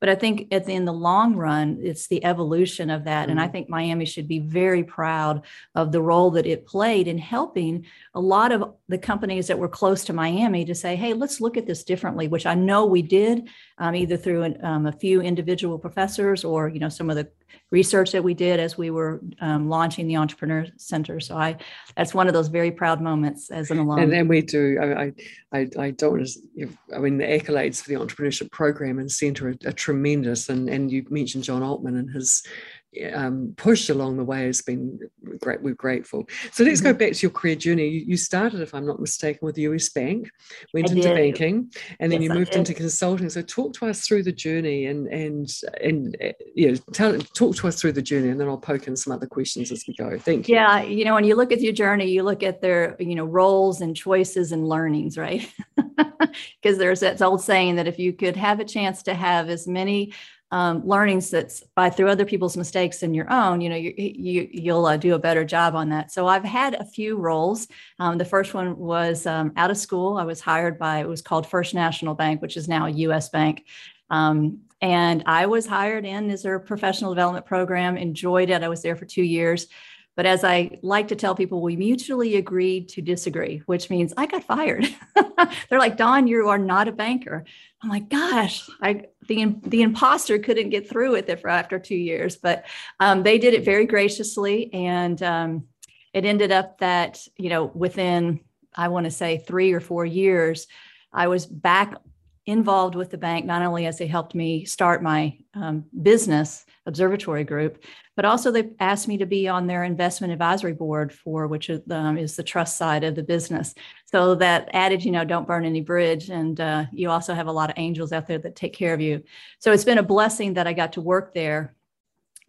but 0.00 0.08
I 0.08 0.14
think 0.14 0.52
at 0.52 0.66
the, 0.66 0.74
in 0.74 0.84
the 0.84 0.92
long 0.92 1.36
run, 1.36 1.78
it's 1.82 2.08
the 2.08 2.24
evolution 2.24 2.90
of 2.90 3.04
that. 3.04 3.22
Mm-hmm. 3.22 3.30
And 3.30 3.40
I 3.40 3.44
mm-hmm. 3.44 3.52
think 3.52 3.68
Miami 3.68 4.04
should 4.04 4.28
be 4.28 4.38
very 4.38 4.84
proud 4.84 5.44
of 5.74 5.92
the 5.92 6.02
role 6.02 6.30
that 6.32 6.46
it 6.46 6.66
played 6.66 7.08
in 7.08 7.18
helping 7.18 7.86
a 8.16 8.20
lot 8.20 8.52
of 8.52 8.74
the 8.88 8.98
companies 8.98 9.48
that 9.48 9.58
were 9.58 9.68
close 9.68 10.04
to 10.04 10.12
Miami 10.12 10.64
to 10.64 10.74
say, 10.74 10.94
hey, 10.94 11.14
let's 11.14 11.40
look 11.40 11.56
at 11.56 11.66
this 11.66 11.82
differently, 11.82 12.28
which 12.28 12.46
I 12.46 12.54
know 12.54 12.86
we 12.86 13.02
did 13.02 13.48
um, 13.78 13.96
either 13.96 14.16
through 14.16 14.42
an, 14.44 14.64
um, 14.64 14.86
a 14.86 14.92
few 14.92 15.20
individual 15.20 15.78
professors 15.78 16.44
or, 16.44 16.68
you 16.68 16.78
know, 16.78 16.88
some 16.88 17.10
of 17.10 17.16
the 17.16 17.28
research 17.72 18.12
that 18.12 18.22
we 18.22 18.32
did 18.32 18.60
as 18.60 18.78
we 18.78 18.90
were 18.90 19.20
um, 19.40 19.68
launching 19.68 20.06
the 20.06 20.16
Entrepreneur 20.16 20.64
Center. 20.76 21.18
So 21.18 21.36
I, 21.36 21.56
that's 21.96 22.14
one 22.14 22.28
of 22.28 22.34
those 22.34 22.46
very 22.46 22.70
proud 22.70 23.00
moments 23.00 23.50
as 23.50 23.70
an 23.72 23.78
alum. 23.78 23.98
And 23.98 24.12
then 24.12 24.28
we 24.28 24.42
do. 24.42 24.78
I, 24.80 25.12
I, 25.52 25.68
I 25.78 25.90
don't. 25.90 26.28
I 26.94 26.98
mean, 26.98 27.18
the 27.18 27.24
accolades 27.24 27.82
for 27.82 27.88
the 27.88 27.96
entrepreneurship 27.96 28.52
program 28.52 29.00
and 29.00 29.10
center 29.10 29.48
are, 29.48 29.54
are 29.66 29.72
tremendous. 29.72 30.48
And 30.48 30.68
and 30.68 30.90
you 30.90 31.04
mentioned 31.10 31.44
John 31.44 31.62
Altman 31.62 31.96
and 31.96 32.10
his 32.10 32.44
um, 33.12 33.54
push 33.56 33.88
along 33.88 34.16
the 34.16 34.24
way 34.24 34.46
has 34.46 34.62
been 34.62 34.98
great. 35.40 35.62
We're 35.62 35.74
grateful. 35.74 36.26
So 36.52 36.64
let's 36.64 36.80
mm-hmm. 36.80 36.92
go 36.92 36.94
back 36.94 37.12
to 37.12 37.22
your 37.22 37.30
career 37.30 37.56
journey. 37.56 37.88
You, 37.88 38.04
you, 38.06 38.16
started, 38.16 38.60
if 38.60 38.74
I'm 38.74 38.86
not 38.86 39.00
mistaken, 39.00 39.40
with 39.42 39.54
the 39.54 39.62
US 39.62 39.88
Bank, 39.88 40.30
went 40.72 40.90
I 40.90 40.92
into 40.94 41.08
did. 41.08 41.14
banking, 41.14 41.72
and 42.00 42.10
then 42.10 42.22
yes, 42.22 42.28
you 42.28 42.34
moved 42.34 42.54
into 42.54 42.74
consulting. 42.74 43.28
So 43.28 43.42
talk 43.42 43.74
to 43.74 43.86
us 43.86 44.06
through 44.06 44.22
the 44.22 44.32
journey 44.32 44.86
and 44.86 45.06
and 45.08 45.48
and 45.82 46.16
uh, 46.22 46.32
yeah, 46.54 46.74
tell 46.92 47.18
talk 47.18 47.56
to 47.56 47.68
us 47.68 47.80
through 47.80 47.92
the 47.92 48.02
journey, 48.02 48.28
and 48.28 48.40
then 48.40 48.48
I'll 48.48 48.58
poke 48.58 48.86
in 48.86 48.96
some 48.96 49.12
other 49.12 49.26
questions 49.26 49.72
as 49.72 49.84
we 49.86 49.94
go. 49.94 50.18
Thank 50.18 50.48
you. 50.48 50.54
Yeah, 50.54 50.82
you 50.82 51.04
know, 51.04 51.14
when 51.14 51.24
you 51.24 51.36
look 51.36 51.52
at 51.52 51.60
your 51.60 51.72
journey, 51.72 52.10
you 52.10 52.22
look 52.22 52.42
at 52.42 52.60
their 52.60 52.96
you 52.98 53.14
know 53.14 53.24
roles 53.24 53.80
and 53.80 53.96
choices 53.96 54.52
and 54.52 54.68
learnings, 54.68 55.16
right? 55.18 55.50
because 56.62 56.78
there's 56.78 57.00
that 57.00 57.20
old 57.22 57.42
saying 57.42 57.76
that 57.76 57.86
if 57.86 57.98
you 57.98 58.12
could 58.12 58.36
have 58.36 58.60
a 58.60 58.64
chance 58.64 59.02
to 59.04 59.14
have 59.14 59.48
as 59.48 59.66
many 59.66 60.12
um, 60.54 60.86
learnings 60.86 61.30
that's 61.30 61.64
by 61.74 61.90
through 61.90 62.08
other 62.08 62.24
people's 62.24 62.56
mistakes 62.56 63.02
and 63.02 63.14
your 63.14 63.28
own, 63.28 63.60
you 63.60 63.68
know, 63.68 63.74
you, 63.74 63.92
you 63.96 64.48
you'll 64.52 64.86
uh, 64.86 64.96
do 64.96 65.14
a 65.14 65.18
better 65.18 65.44
job 65.44 65.74
on 65.74 65.88
that. 65.88 66.12
So 66.12 66.28
I've 66.28 66.44
had 66.44 66.74
a 66.74 66.84
few 66.84 67.16
roles. 67.16 67.66
Um, 67.98 68.18
the 68.18 68.24
first 68.24 68.54
one 68.54 68.78
was 68.78 69.26
um, 69.26 69.52
out 69.56 69.72
of 69.72 69.76
school. 69.76 70.16
I 70.16 70.22
was 70.22 70.40
hired 70.40 70.78
by 70.78 71.00
it 71.00 71.08
was 71.08 71.22
called 71.22 71.44
First 71.44 71.74
National 71.74 72.14
Bank, 72.14 72.40
which 72.40 72.56
is 72.56 72.68
now 72.68 72.86
a 72.86 72.90
U.S. 72.90 73.30
bank. 73.30 73.64
Um, 74.10 74.60
and 74.80 75.24
I 75.26 75.46
was 75.46 75.66
hired 75.66 76.04
in 76.04 76.30
as 76.30 76.44
their 76.44 76.60
professional 76.60 77.12
development 77.12 77.46
program. 77.46 77.96
Enjoyed 77.96 78.48
it. 78.48 78.62
I 78.62 78.68
was 78.68 78.80
there 78.80 78.94
for 78.94 79.06
two 79.06 79.24
years. 79.24 79.66
But 80.16 80.26
as 80.26 80.44
I 80.44 80.78
like 80.82 81.08
to 81.08 81.16
tell 81.16 81.34
people, 81.34 81.60
we 81.60 81.76
mutually 81.76 82.36
agreed 82.36 82.88
to 82.90 83.02
disagree, 83.02 83.62
which 83.66 83.90
means 83.90 84.14
I 84.16 84.26
got 84.26 84.44
fired. 84.44 84.86
They're 85.68 85.78
like, 85.78 85.96
Dawn, 85.96 86.26
you 86.28 86.48
are 86.48 86.58
not 86.58 86.86
a 86.86 86.92
banker. 86.92 87.44
I'm 87.82 87.90
like, 87.90 88.08
gosh, 88.08 88.68
I 88.80 89.06
the 89.26 89.56
the 89.62 89.82
imposter 89.82 90.38
couldn't 90.38 90.70
get 90.70 90.88
through 90.88 91.12
with 91.12 91.28
it 91.28 91.40
for 91.40 91.50
after 91.50 91.78
two 91.78 91.96
years, 91.96 92.36
but 92.36 92.64
um, 93.00 93.22
they 93.22 93.38
did 93.38 93.54
it 93.54 93.64
very 93.64 93.86
graciously, 93.86 94.72
and 94.72 95.20
um, 95.22 95.64
it 96.12 96.24
ended 96.24 96.52
up 96.52 96.78
that 96.78 97.26
you 97.36 97.50
know 97.50 97.64
within 97.64 98.40
I 98.74 98.88
want 98.88 99.04
to 99.04 99.10
say 99.10 99.38
three 99.38 99.72
or 99.72 99.80
four 99.80 100.06
years, 100.06 100.66
I 101.12 101.28
was 101.28 101.46
back 101.46 101.94
involved 102.46 102.94
with 102.94 103.10
the 103.10 103.18
bank 103.18 103.46
not 103.46 103.62
only 103.62 103.86
as 103.86 103.98
they 103.98 104.06
helped 104.06 104.34
me 104.34 104.64
start 104.64 105.02
my 105.02 105.36
um, 105.54 105.84
business 106.02 106.66
observatory 106.86 107.44
group 107.44 107.82
but 108.16 108.24
also 108.24 108.50
they 108.50 108.70
asked 108.80 109.08
me 109.08 109.16
to 109.16 109.26
be 109.26 109.48
on 109.48 109.66
their 109.66 109.82
investment 109.82 110.32
advisory 110.32 110.72
board 110.72 111.12
for 111.12 111.46
which 111.46 111.70
is, 111.70 111.80
um, 111.90 112.16
is 112.18 112.36
the 112.36 112.42
trust 112.42 112.76
side 112.76 113.02
of 113.02 113.14
the 113.14 113.22
business. 113.22 113.74
So 114.06 114.34
that 114.36 114.68
added 114.72 115.04
you 115.04 115.10
know 115.10 115.24
don't 115.24 115.46
burn 115.46 115.64
any 115.64 115.80
bridge 115.80 116.28
and 116.28 116.60
uh, 116.60 116.84
you 116.92 117.10
also 117.10 117.34
have 117.34 117.46
a 117.46 117.52
lot 117.52 117.70
of 117.70 117.78
angels 117.78 118.12
out 118.12 118.26
there 118.26 118.38
that 118.38 118.56
take 118.56 118.74
care 118.74 118.94
of 118.94 119.00
you. 119.00 119.22
So 119.58 119.72
it's 119.72 119.84
been 119.84 119.98
a 119.98 120.02
blessing 120.02 120.54
that 120.54 120.66
i 120.66 120.72
got 120.72 120.92
to 120.94 121.00
work 121.00 121.34
there. 121.34 121.74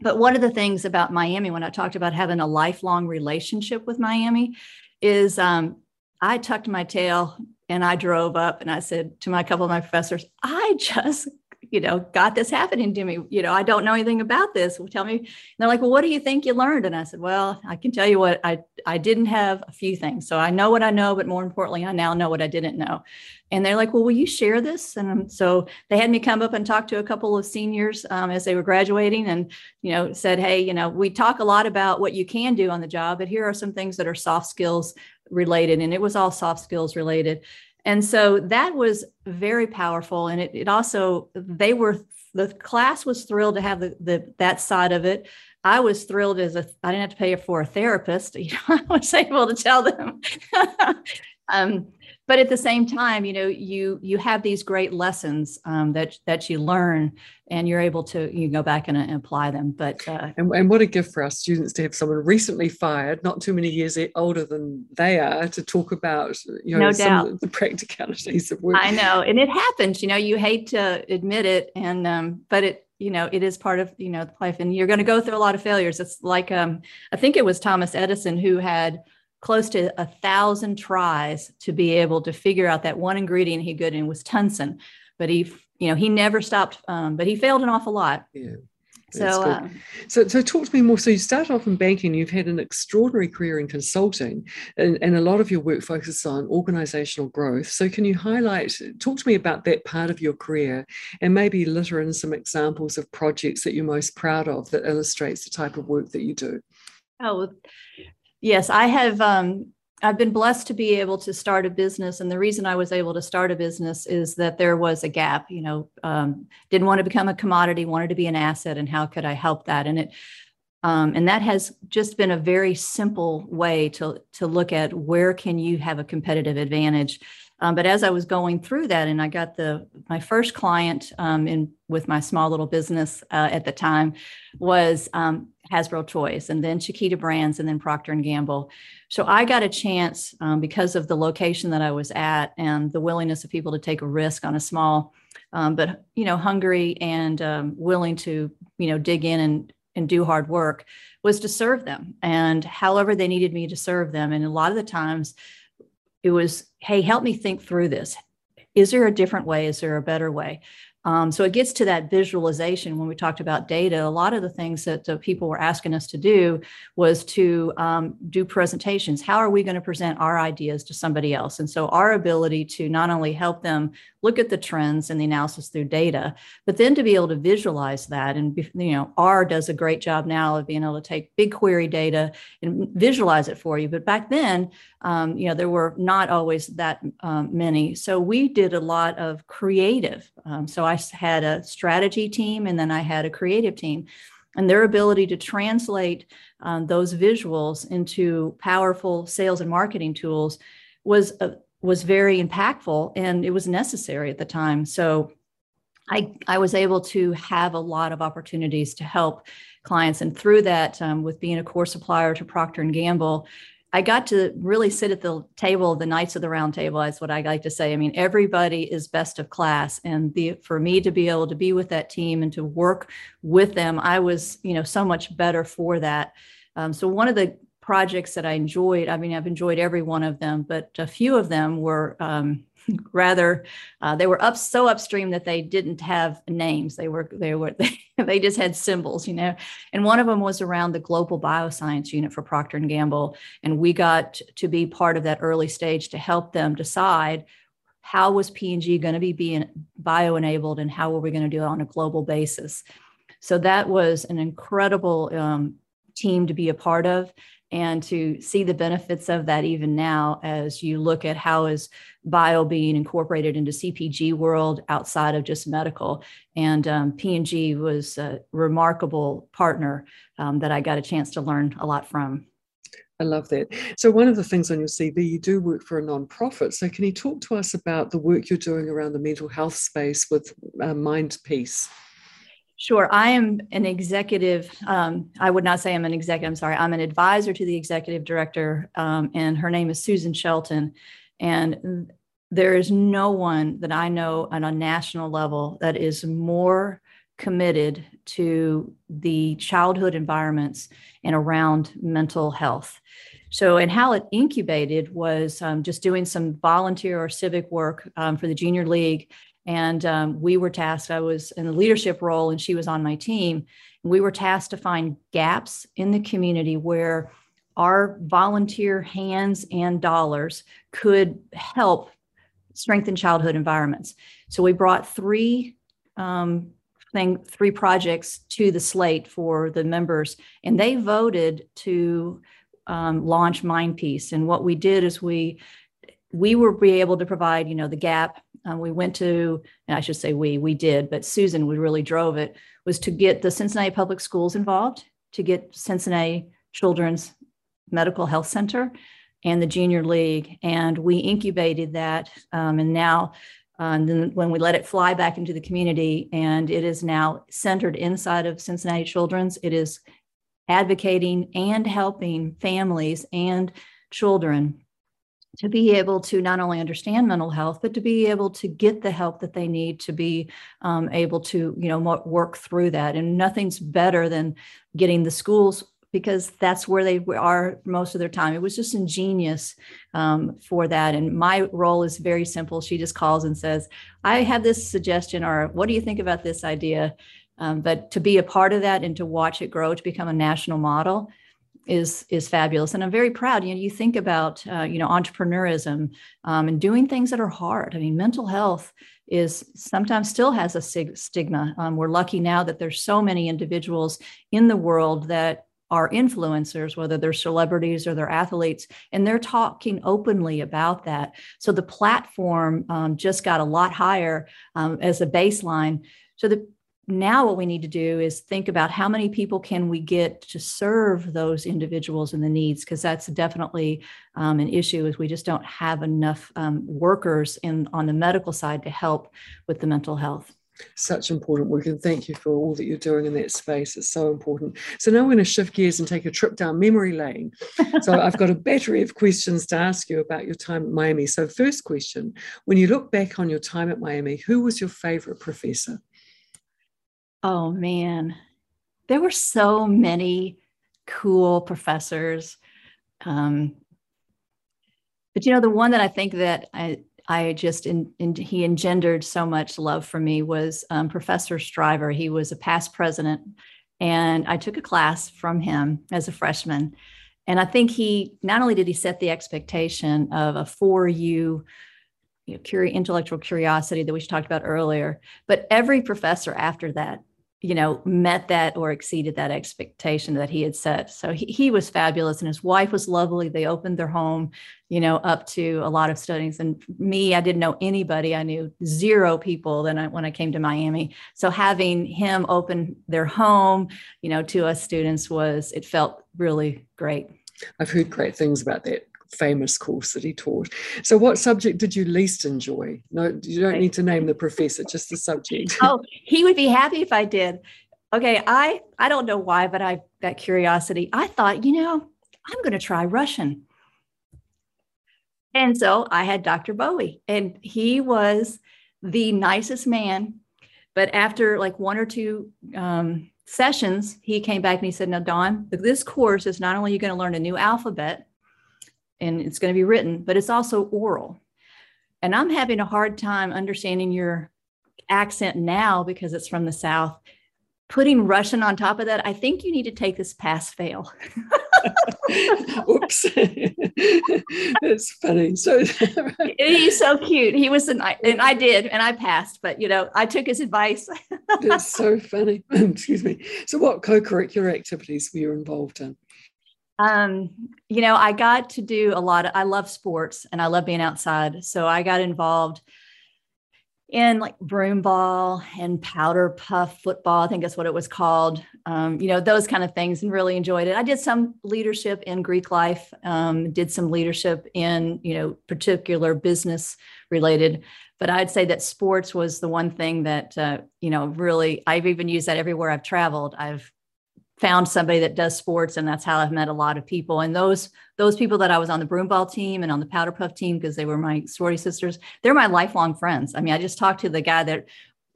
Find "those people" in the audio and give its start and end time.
588.17-588.57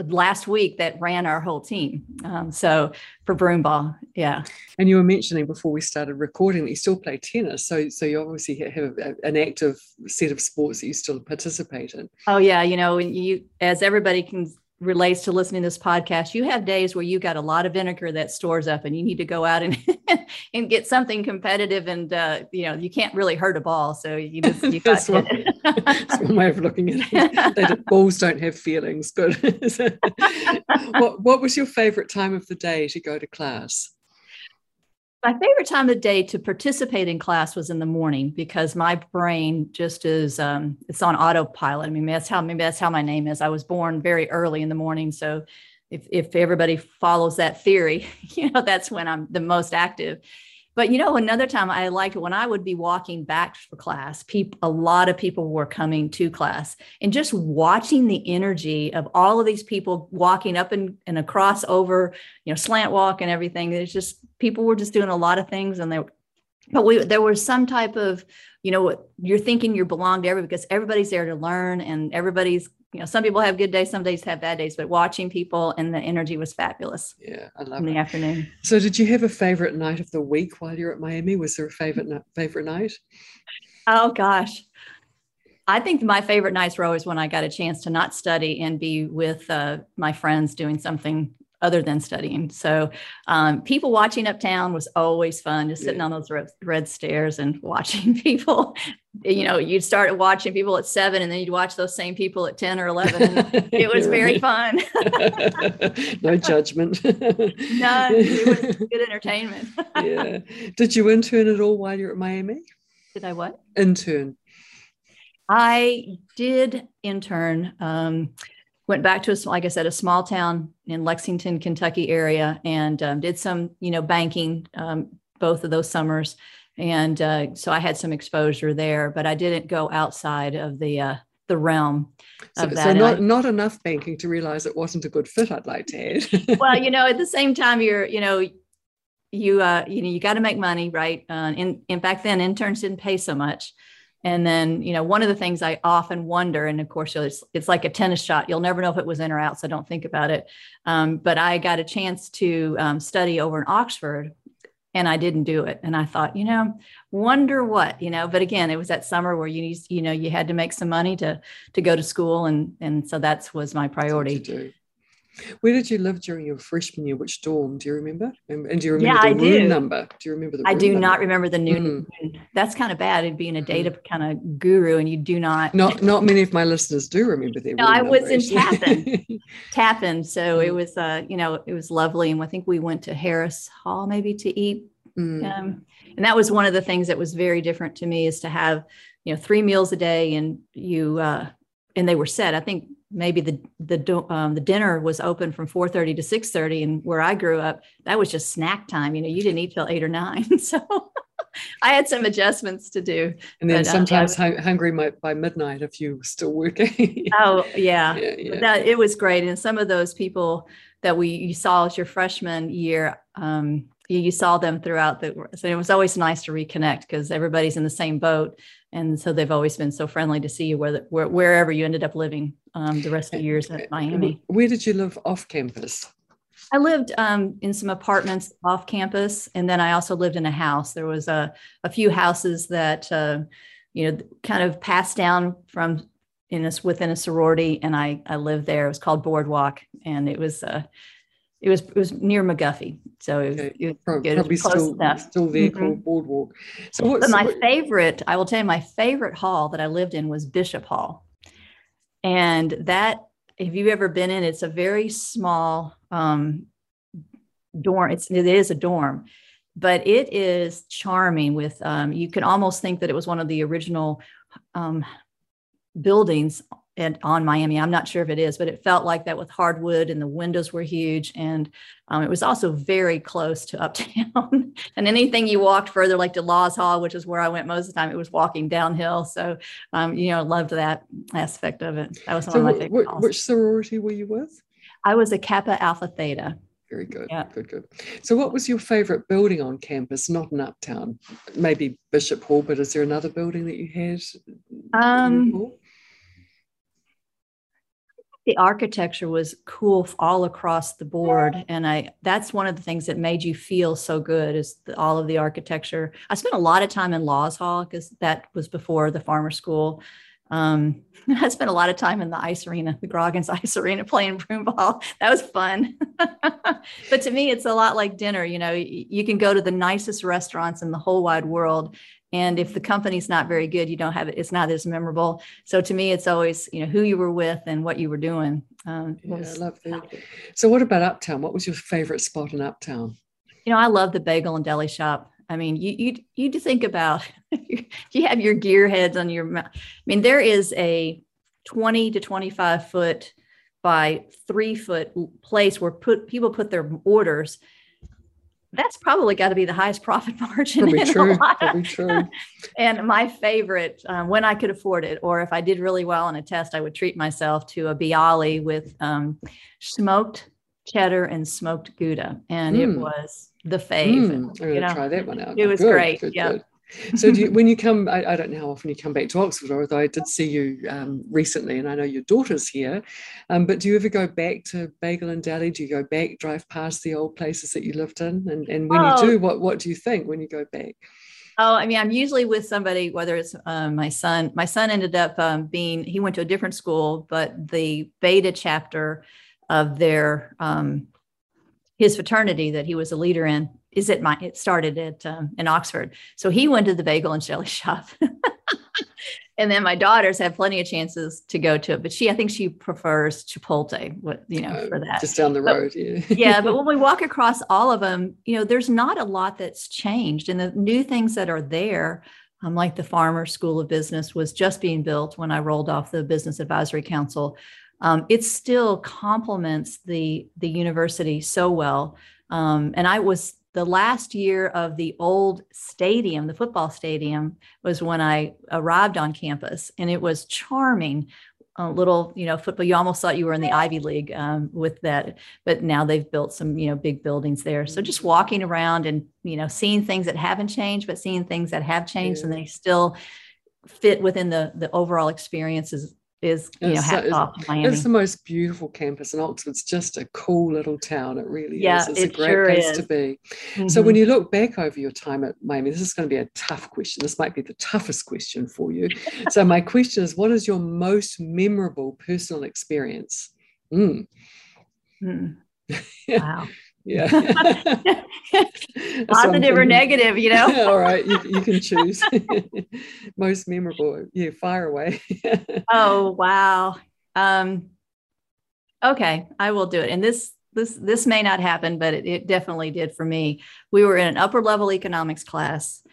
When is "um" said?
2.24-2.54, 40.40-40.78, 93.28-93.62, 117.80-118.36, 123.04-123.20, 124.74-125.10, 150.86-151.18, 152.80-153.00, 185.44-185.86, 194.30-194.56, 213.36-213.86, 222.74-223.02, 227.18-227.58, 256.12-256.68, 261.82-262.14, 264.76-265.04, 272.08-272.24, 279.94-280.16, 294.94-295.72, 310.52-311.04, 328.86-329.18, 354.08-354.28, 359.00-359.40, 370.90-371.24, 373.50-373.66, 383.66-383.94, 385.38-385.66, 390.62-391.08, 395.26-395.52, 412.64-412.76, 418.02-418.26, 422.50-422.94, 434.34-434.70, 477.36-477.90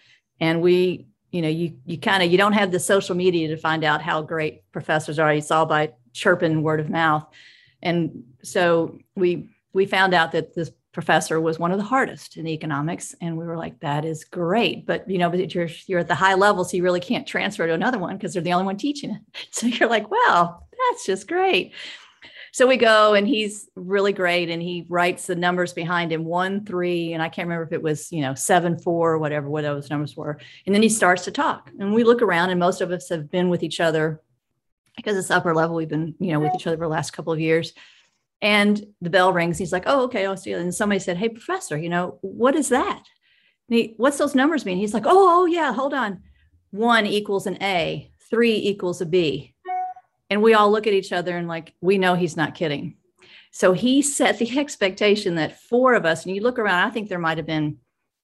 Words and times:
and 0.40 0.62
we 0.62 1.06
you 1.30 1.42
know 1.42 1.48
you 1.48 1.76
you 1.84 1.98
kind 1.98 2.22
of 2.22 2.30
you 2.30 2.38
don't 2.38 2.52
have 2.52 2.70
the 2.70 2.80
social 2.80 3.14
media 3.14 3.48
to 3.48 3.56
find 3.56 3.84
out 3.84 4.02
how 4.02 4.22
great 4.22 4.62
professors 4.72 5.18
are 5.18 5.32
it's 5.32 5.50
all 5.50 5.66
by 5.66 5.92
chirping 6.12 6.62
word 6.62 6.80
of 6.80 6.88
mouth 6.88 7.26
and 7.82 8.24
so 8.42 8.98
we 9.14 9.48
we 9.76 9.86
found 9.86 10.14
out 10.14 10.32
that 10.32 10.54
this 10.54 10.70
professor 10.92 11.38
was 11.38 11.58
one 11.58 11.70
of 11.70 11.76
the 11.76 11.84
hardest 11.84 12.38
in 12.38 12.46
economics 12.46 13.14
and 13.20 13.36
we 13.36 13.44
were 13.44 13.58
like 13.58 13.78
that 13.80 14.06
is 14.06 14.24
great. 14.24 14.86
But 14.86 15.08
you 15.08 15.18
know 15.18 15.28
but 15.28 15.54
you're 15.54 15.68
you're 15.86 16.00
at 16.00 16.08
the 16.08 16.14
high 16.14 16.34
level 16.34 16.64
so 16.64 16.76
you 16.76 16.82
really 16.82 17.00
can't 17.00 17.26
transfer 17.26 17.66
to 17.66 17.74
another 17.74 17.98
one 17.98 18.16
because 18.16 18.32
they're 18.32 18.42
the 18.42 18.54
only 18.54 18.64
one 18.64 18.78
teaching 18.78 19.10
it. 19.10 19.20
So 19.52 19.66
you're 19.66 19.90
like 19.90 20.10
well 20.10 20.66
that's 20.90 21.04
just 21.04 21.28
great. 21.28 21.74
So 22.52 22.66
we 22.66 22.78
go 22.78 23.12
and 23.12 23.28
he's 23.28 23.68
really 23.76 24.14
great 24.14 24.48
and 24.48 24.62
he 24.62 24.86
writes 24.88 25.26
the 25.26 25.36
numbers 25.36 25.74
behind 25.74 26.10
him 26.10 26.24
one 26.24 26.64
three 26.64 27.12
and 27.12 27.22
i 27.22 27.28
can't 27.28 27.46
remember 27.46 27.64
if 27.64 27.72
it 27.72 27.82
was 27.82 28.10
you 28.10 28.22
know 28.22 28.34
seven 28.34 28.78
four 28.78 29.12
or 29.12 29.18
whatever 29.18 29.50
what 29.50 29.62
those 29.62 29.90
numbers 29.90 30.16
were. 30.16 30.40
And 30.64 30.74
then 30.74 30.82
he 30.82 30.88
starts 30.88 31.24
to 31.24 31.30
talk 31.30 31.70
and 31.78 31.92
we 31.92 32.04
look 32.04 32.22
around 32.22 32.48
and 32.48 32.58
most 32.58 32.80
of 32.80 32.90
us 32.90 33.10
have 33.10 33.30
been 33.30 33.50
with 33.50 33.62
each 33.62 33.80
other 33.80 34.22
because 34.96 35.18
it's 35.18 35.30
upper 35.30 35.54
level 35.54 35.76
we've 35.76 35.90
been 35.90 36.14
you 36.18 36.32
know 36.32 36.40
with 36.40 36.54
each 36.54 36.66
other 36.66 36.78
for 36.78 36.84
the 36.84 36.88
last 36.88 37.12
couple 37.12 37.34
of 37.34 37.38
years 37.38 37.74
and 38.42 38.84
the 39.00 39.10
bell 39.10 39.32
rings. 39.32 39.58
He's 39.58 39.72
like, 39.72 39.84
oh, 39.86 40.04
okay, 40.04 40.26
I'll 40.26 40.36
see 40.36 40.50
you. 40.50 40.58
And 40.58 40.74
somebody 40.74 40.98
said, 40.98 41.16
hey, 41.16 41.28
professor, 41.28 41.76
you 41.76 41.88
know, 41.88 42.18
what 42.20 42.54
is 42.54 42.68
that? 42.68 43.02
He, 43.68 43.94
what's 43.96 44.18
those 44.18 44.34
numbers 44.34 44.64
mean? 44.64 44.78
He's 44.78 44.94
like, 44.94 45.06
oh, 45.06 45.42
oh, 45.42 45.46
yeah, 45.46 45.72
hold 45.72 45.94
on. 45.94 46.22
One 46.70 47.06
equals 47.06 47.46
an 47.46 47.62
A, 47.62 48.10
three 48.30 48.56
equals 48.56 49.00
a 49.00 49.06
B. 49.06 49.54
And 50.28 50.42
we 50.42 50.54
all 50.54 50.70
look 50.70 50.86
at 50.86 50.92
each 50.92 51.12
other 51.12 51.36
and 51.36 51.48
like, 51.48 51.74
we 51.80 51.98
know 51.98 52.14
he's 52.14 52.36
not 52.36 52.54
kidding. 52.54 52.96
So 53.50 53.72
he 53.72 54.02
set 54.02 54.38
the 54.38 54.58
expectation 54.58 55.36
that 55.36 55.60
four 55.60 55.94
of 55.94 56.04
us, 56.04 56.26
and 56.26 56.34
you 56.34 56.42
look 56.42 56.58
around, 56.58 56.86
I 56.86 56.90
think 56.90 57.08
there 57.08 57.18
might 57.18 57.38
have 57.38 57.46
been, 57.46 57.78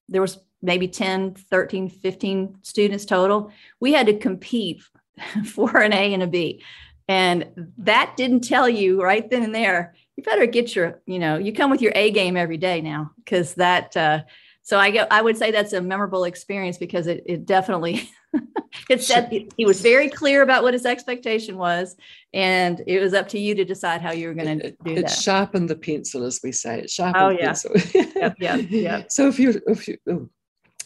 there 0.07 0.21
was 0.21 0.37
maybe 0.61 0.87
10, 0.87 1.35
13, 1.35 1.89
15 1.89 2.57
students 2.61 3.05
total. 3.05 3.51
We 3.79 3.93
had 3.93 4.07
to 4.07 4.17
compete 4.17 4.81
for 5.45 5.77
an 5.77 5.93
A 5.93 6.13
and 6.13 6.23
a 6.23 6.27
B. 6.27 6.63
And 7.07 7.71
that 7.79 8.15
didn't 8.15 8.41
tell 8.41 8.69
you 8.69 9.01
right 9.01 9.29
then 9.29 9.43
and 9.43 9.53
there, 9.53 9.95
you 10.15 10.23
better 10.23 10.45
get 10.45 10.75
your, 10.75 11.01
you 11.05 11.19
know, 11.19 11.37
you 11.37 11.53
come 11.53 11.71
with 11.71 11.81
your 11.81 11.91
A 11.95 12.11
game 12.11 12.37
every 12.37 12.57
day 12.57 12.81
now, 12.81 13.11
because 13.17 13.55
that, 13.55 13.95
uh, 13.97 14.21
so 14.61 14.79
I 14.79 14.91
get, 14.91 15.11
I 15.11 15.21
would 15.21 15.37
say 15.37 15.51
that's 15.51 15.73
a 15.73 15.81
memorable 15.81 16.23
experience 16.23 16.77
because 16.77 17.07
it, 17.07 17.23
it 17.25 17.45
definitely 17.45 18.09
it 18.89 19.01
said 19.03 19.29
he 19.57 19.65
was 19.65 19.81
very 19.81 20.09
clear 20.09 20.41
about 20.41 20.63
what 20.63 20.73
his 20.73 20.85
expectation 20.85 21.57
was, 21.57 21.95
and 22.33 22.81
it 22.87 22.99
was 22.99 23.13
up 23.13 23.27
to 23.29 23.39
you 23.39 23.55
to 23.55 23.65
decide 23.65 24.01
how 24.01 24.11
you 24.11 24.27
were 24.27 24.33
going 24.33 24.59
to 24.59 24.71
do 24.71 24.91
it, 24.91 24.95
that. 24.95 24.97
It 25.05 25.09
sharpened 25.09 25.69
the 25.69 25.75
pencil, 25.75 26.23
as 26.23 26.39
we 26.43 26.51
say. 26.51 26.79
It 26.79 26.89
sharpened 26.89 27.23
oh, 27.23 27.29
yeah. 27.29 27.45
pencil. 27.47 27.71
yep, 28.15 28.35
yep, 28.39 28.65
yep. 28.69 29.07
So 29.11 29.27
if 29.27 29.39
you 29.39 29.61
if 29.67 29.87
you 29.87 29.97
oh, 30.09 30.29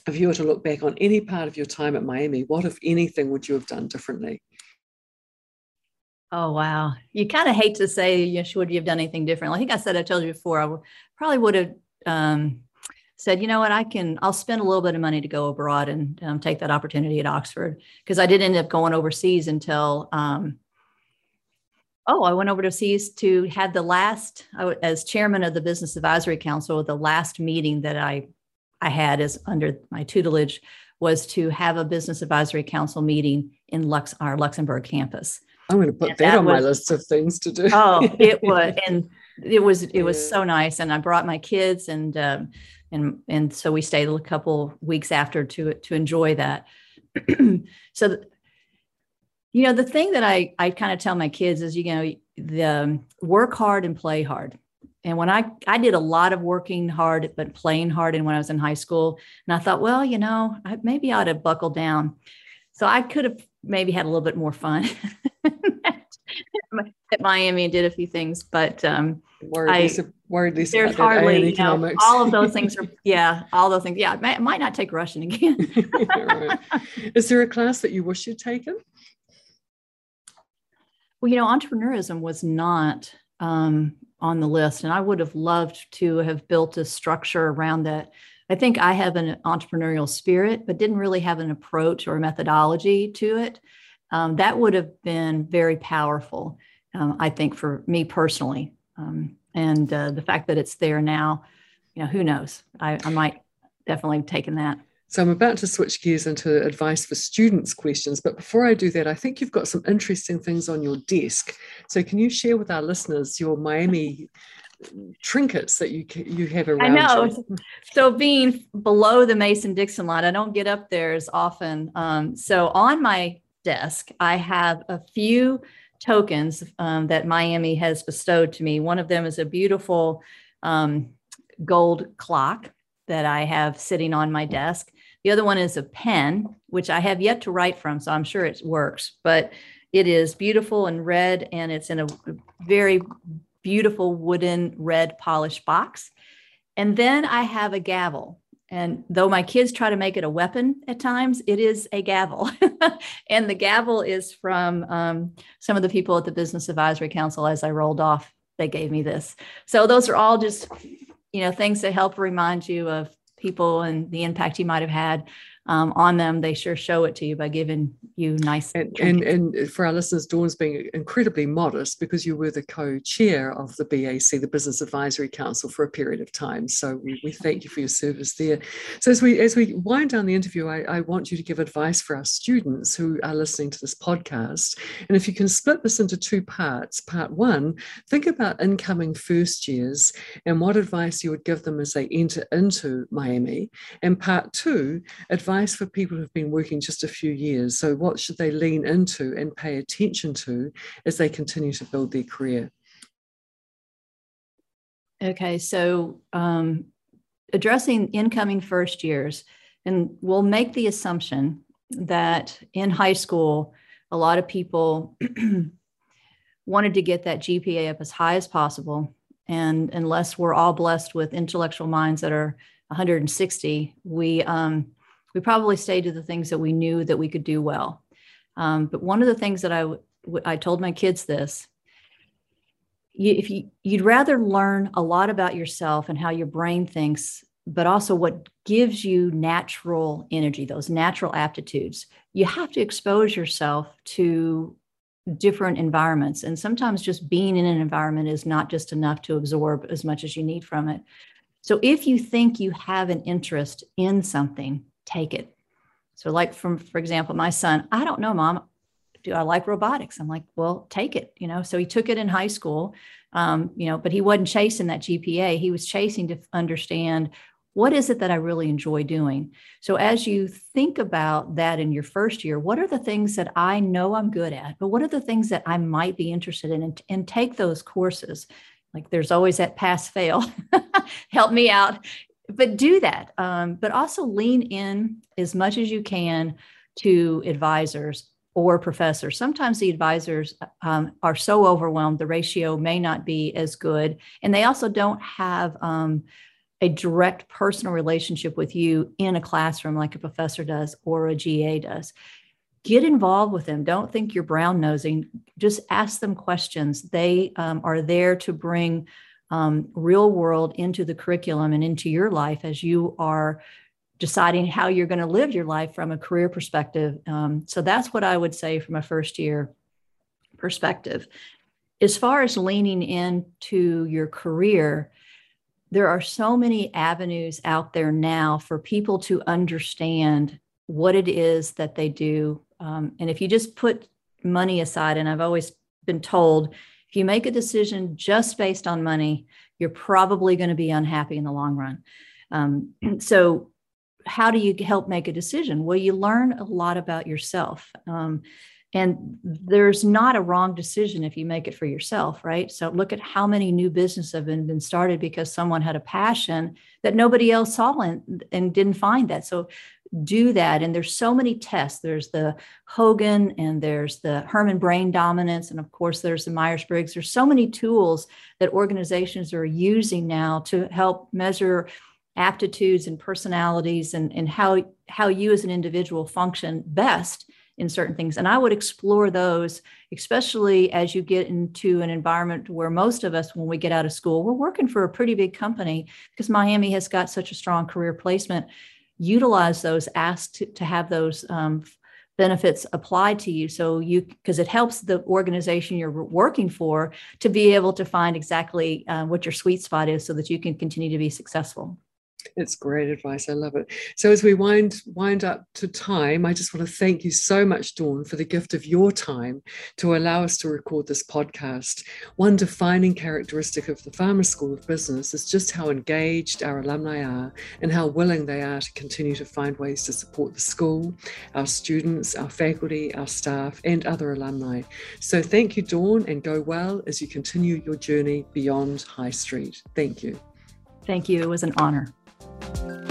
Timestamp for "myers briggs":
366.51-367.13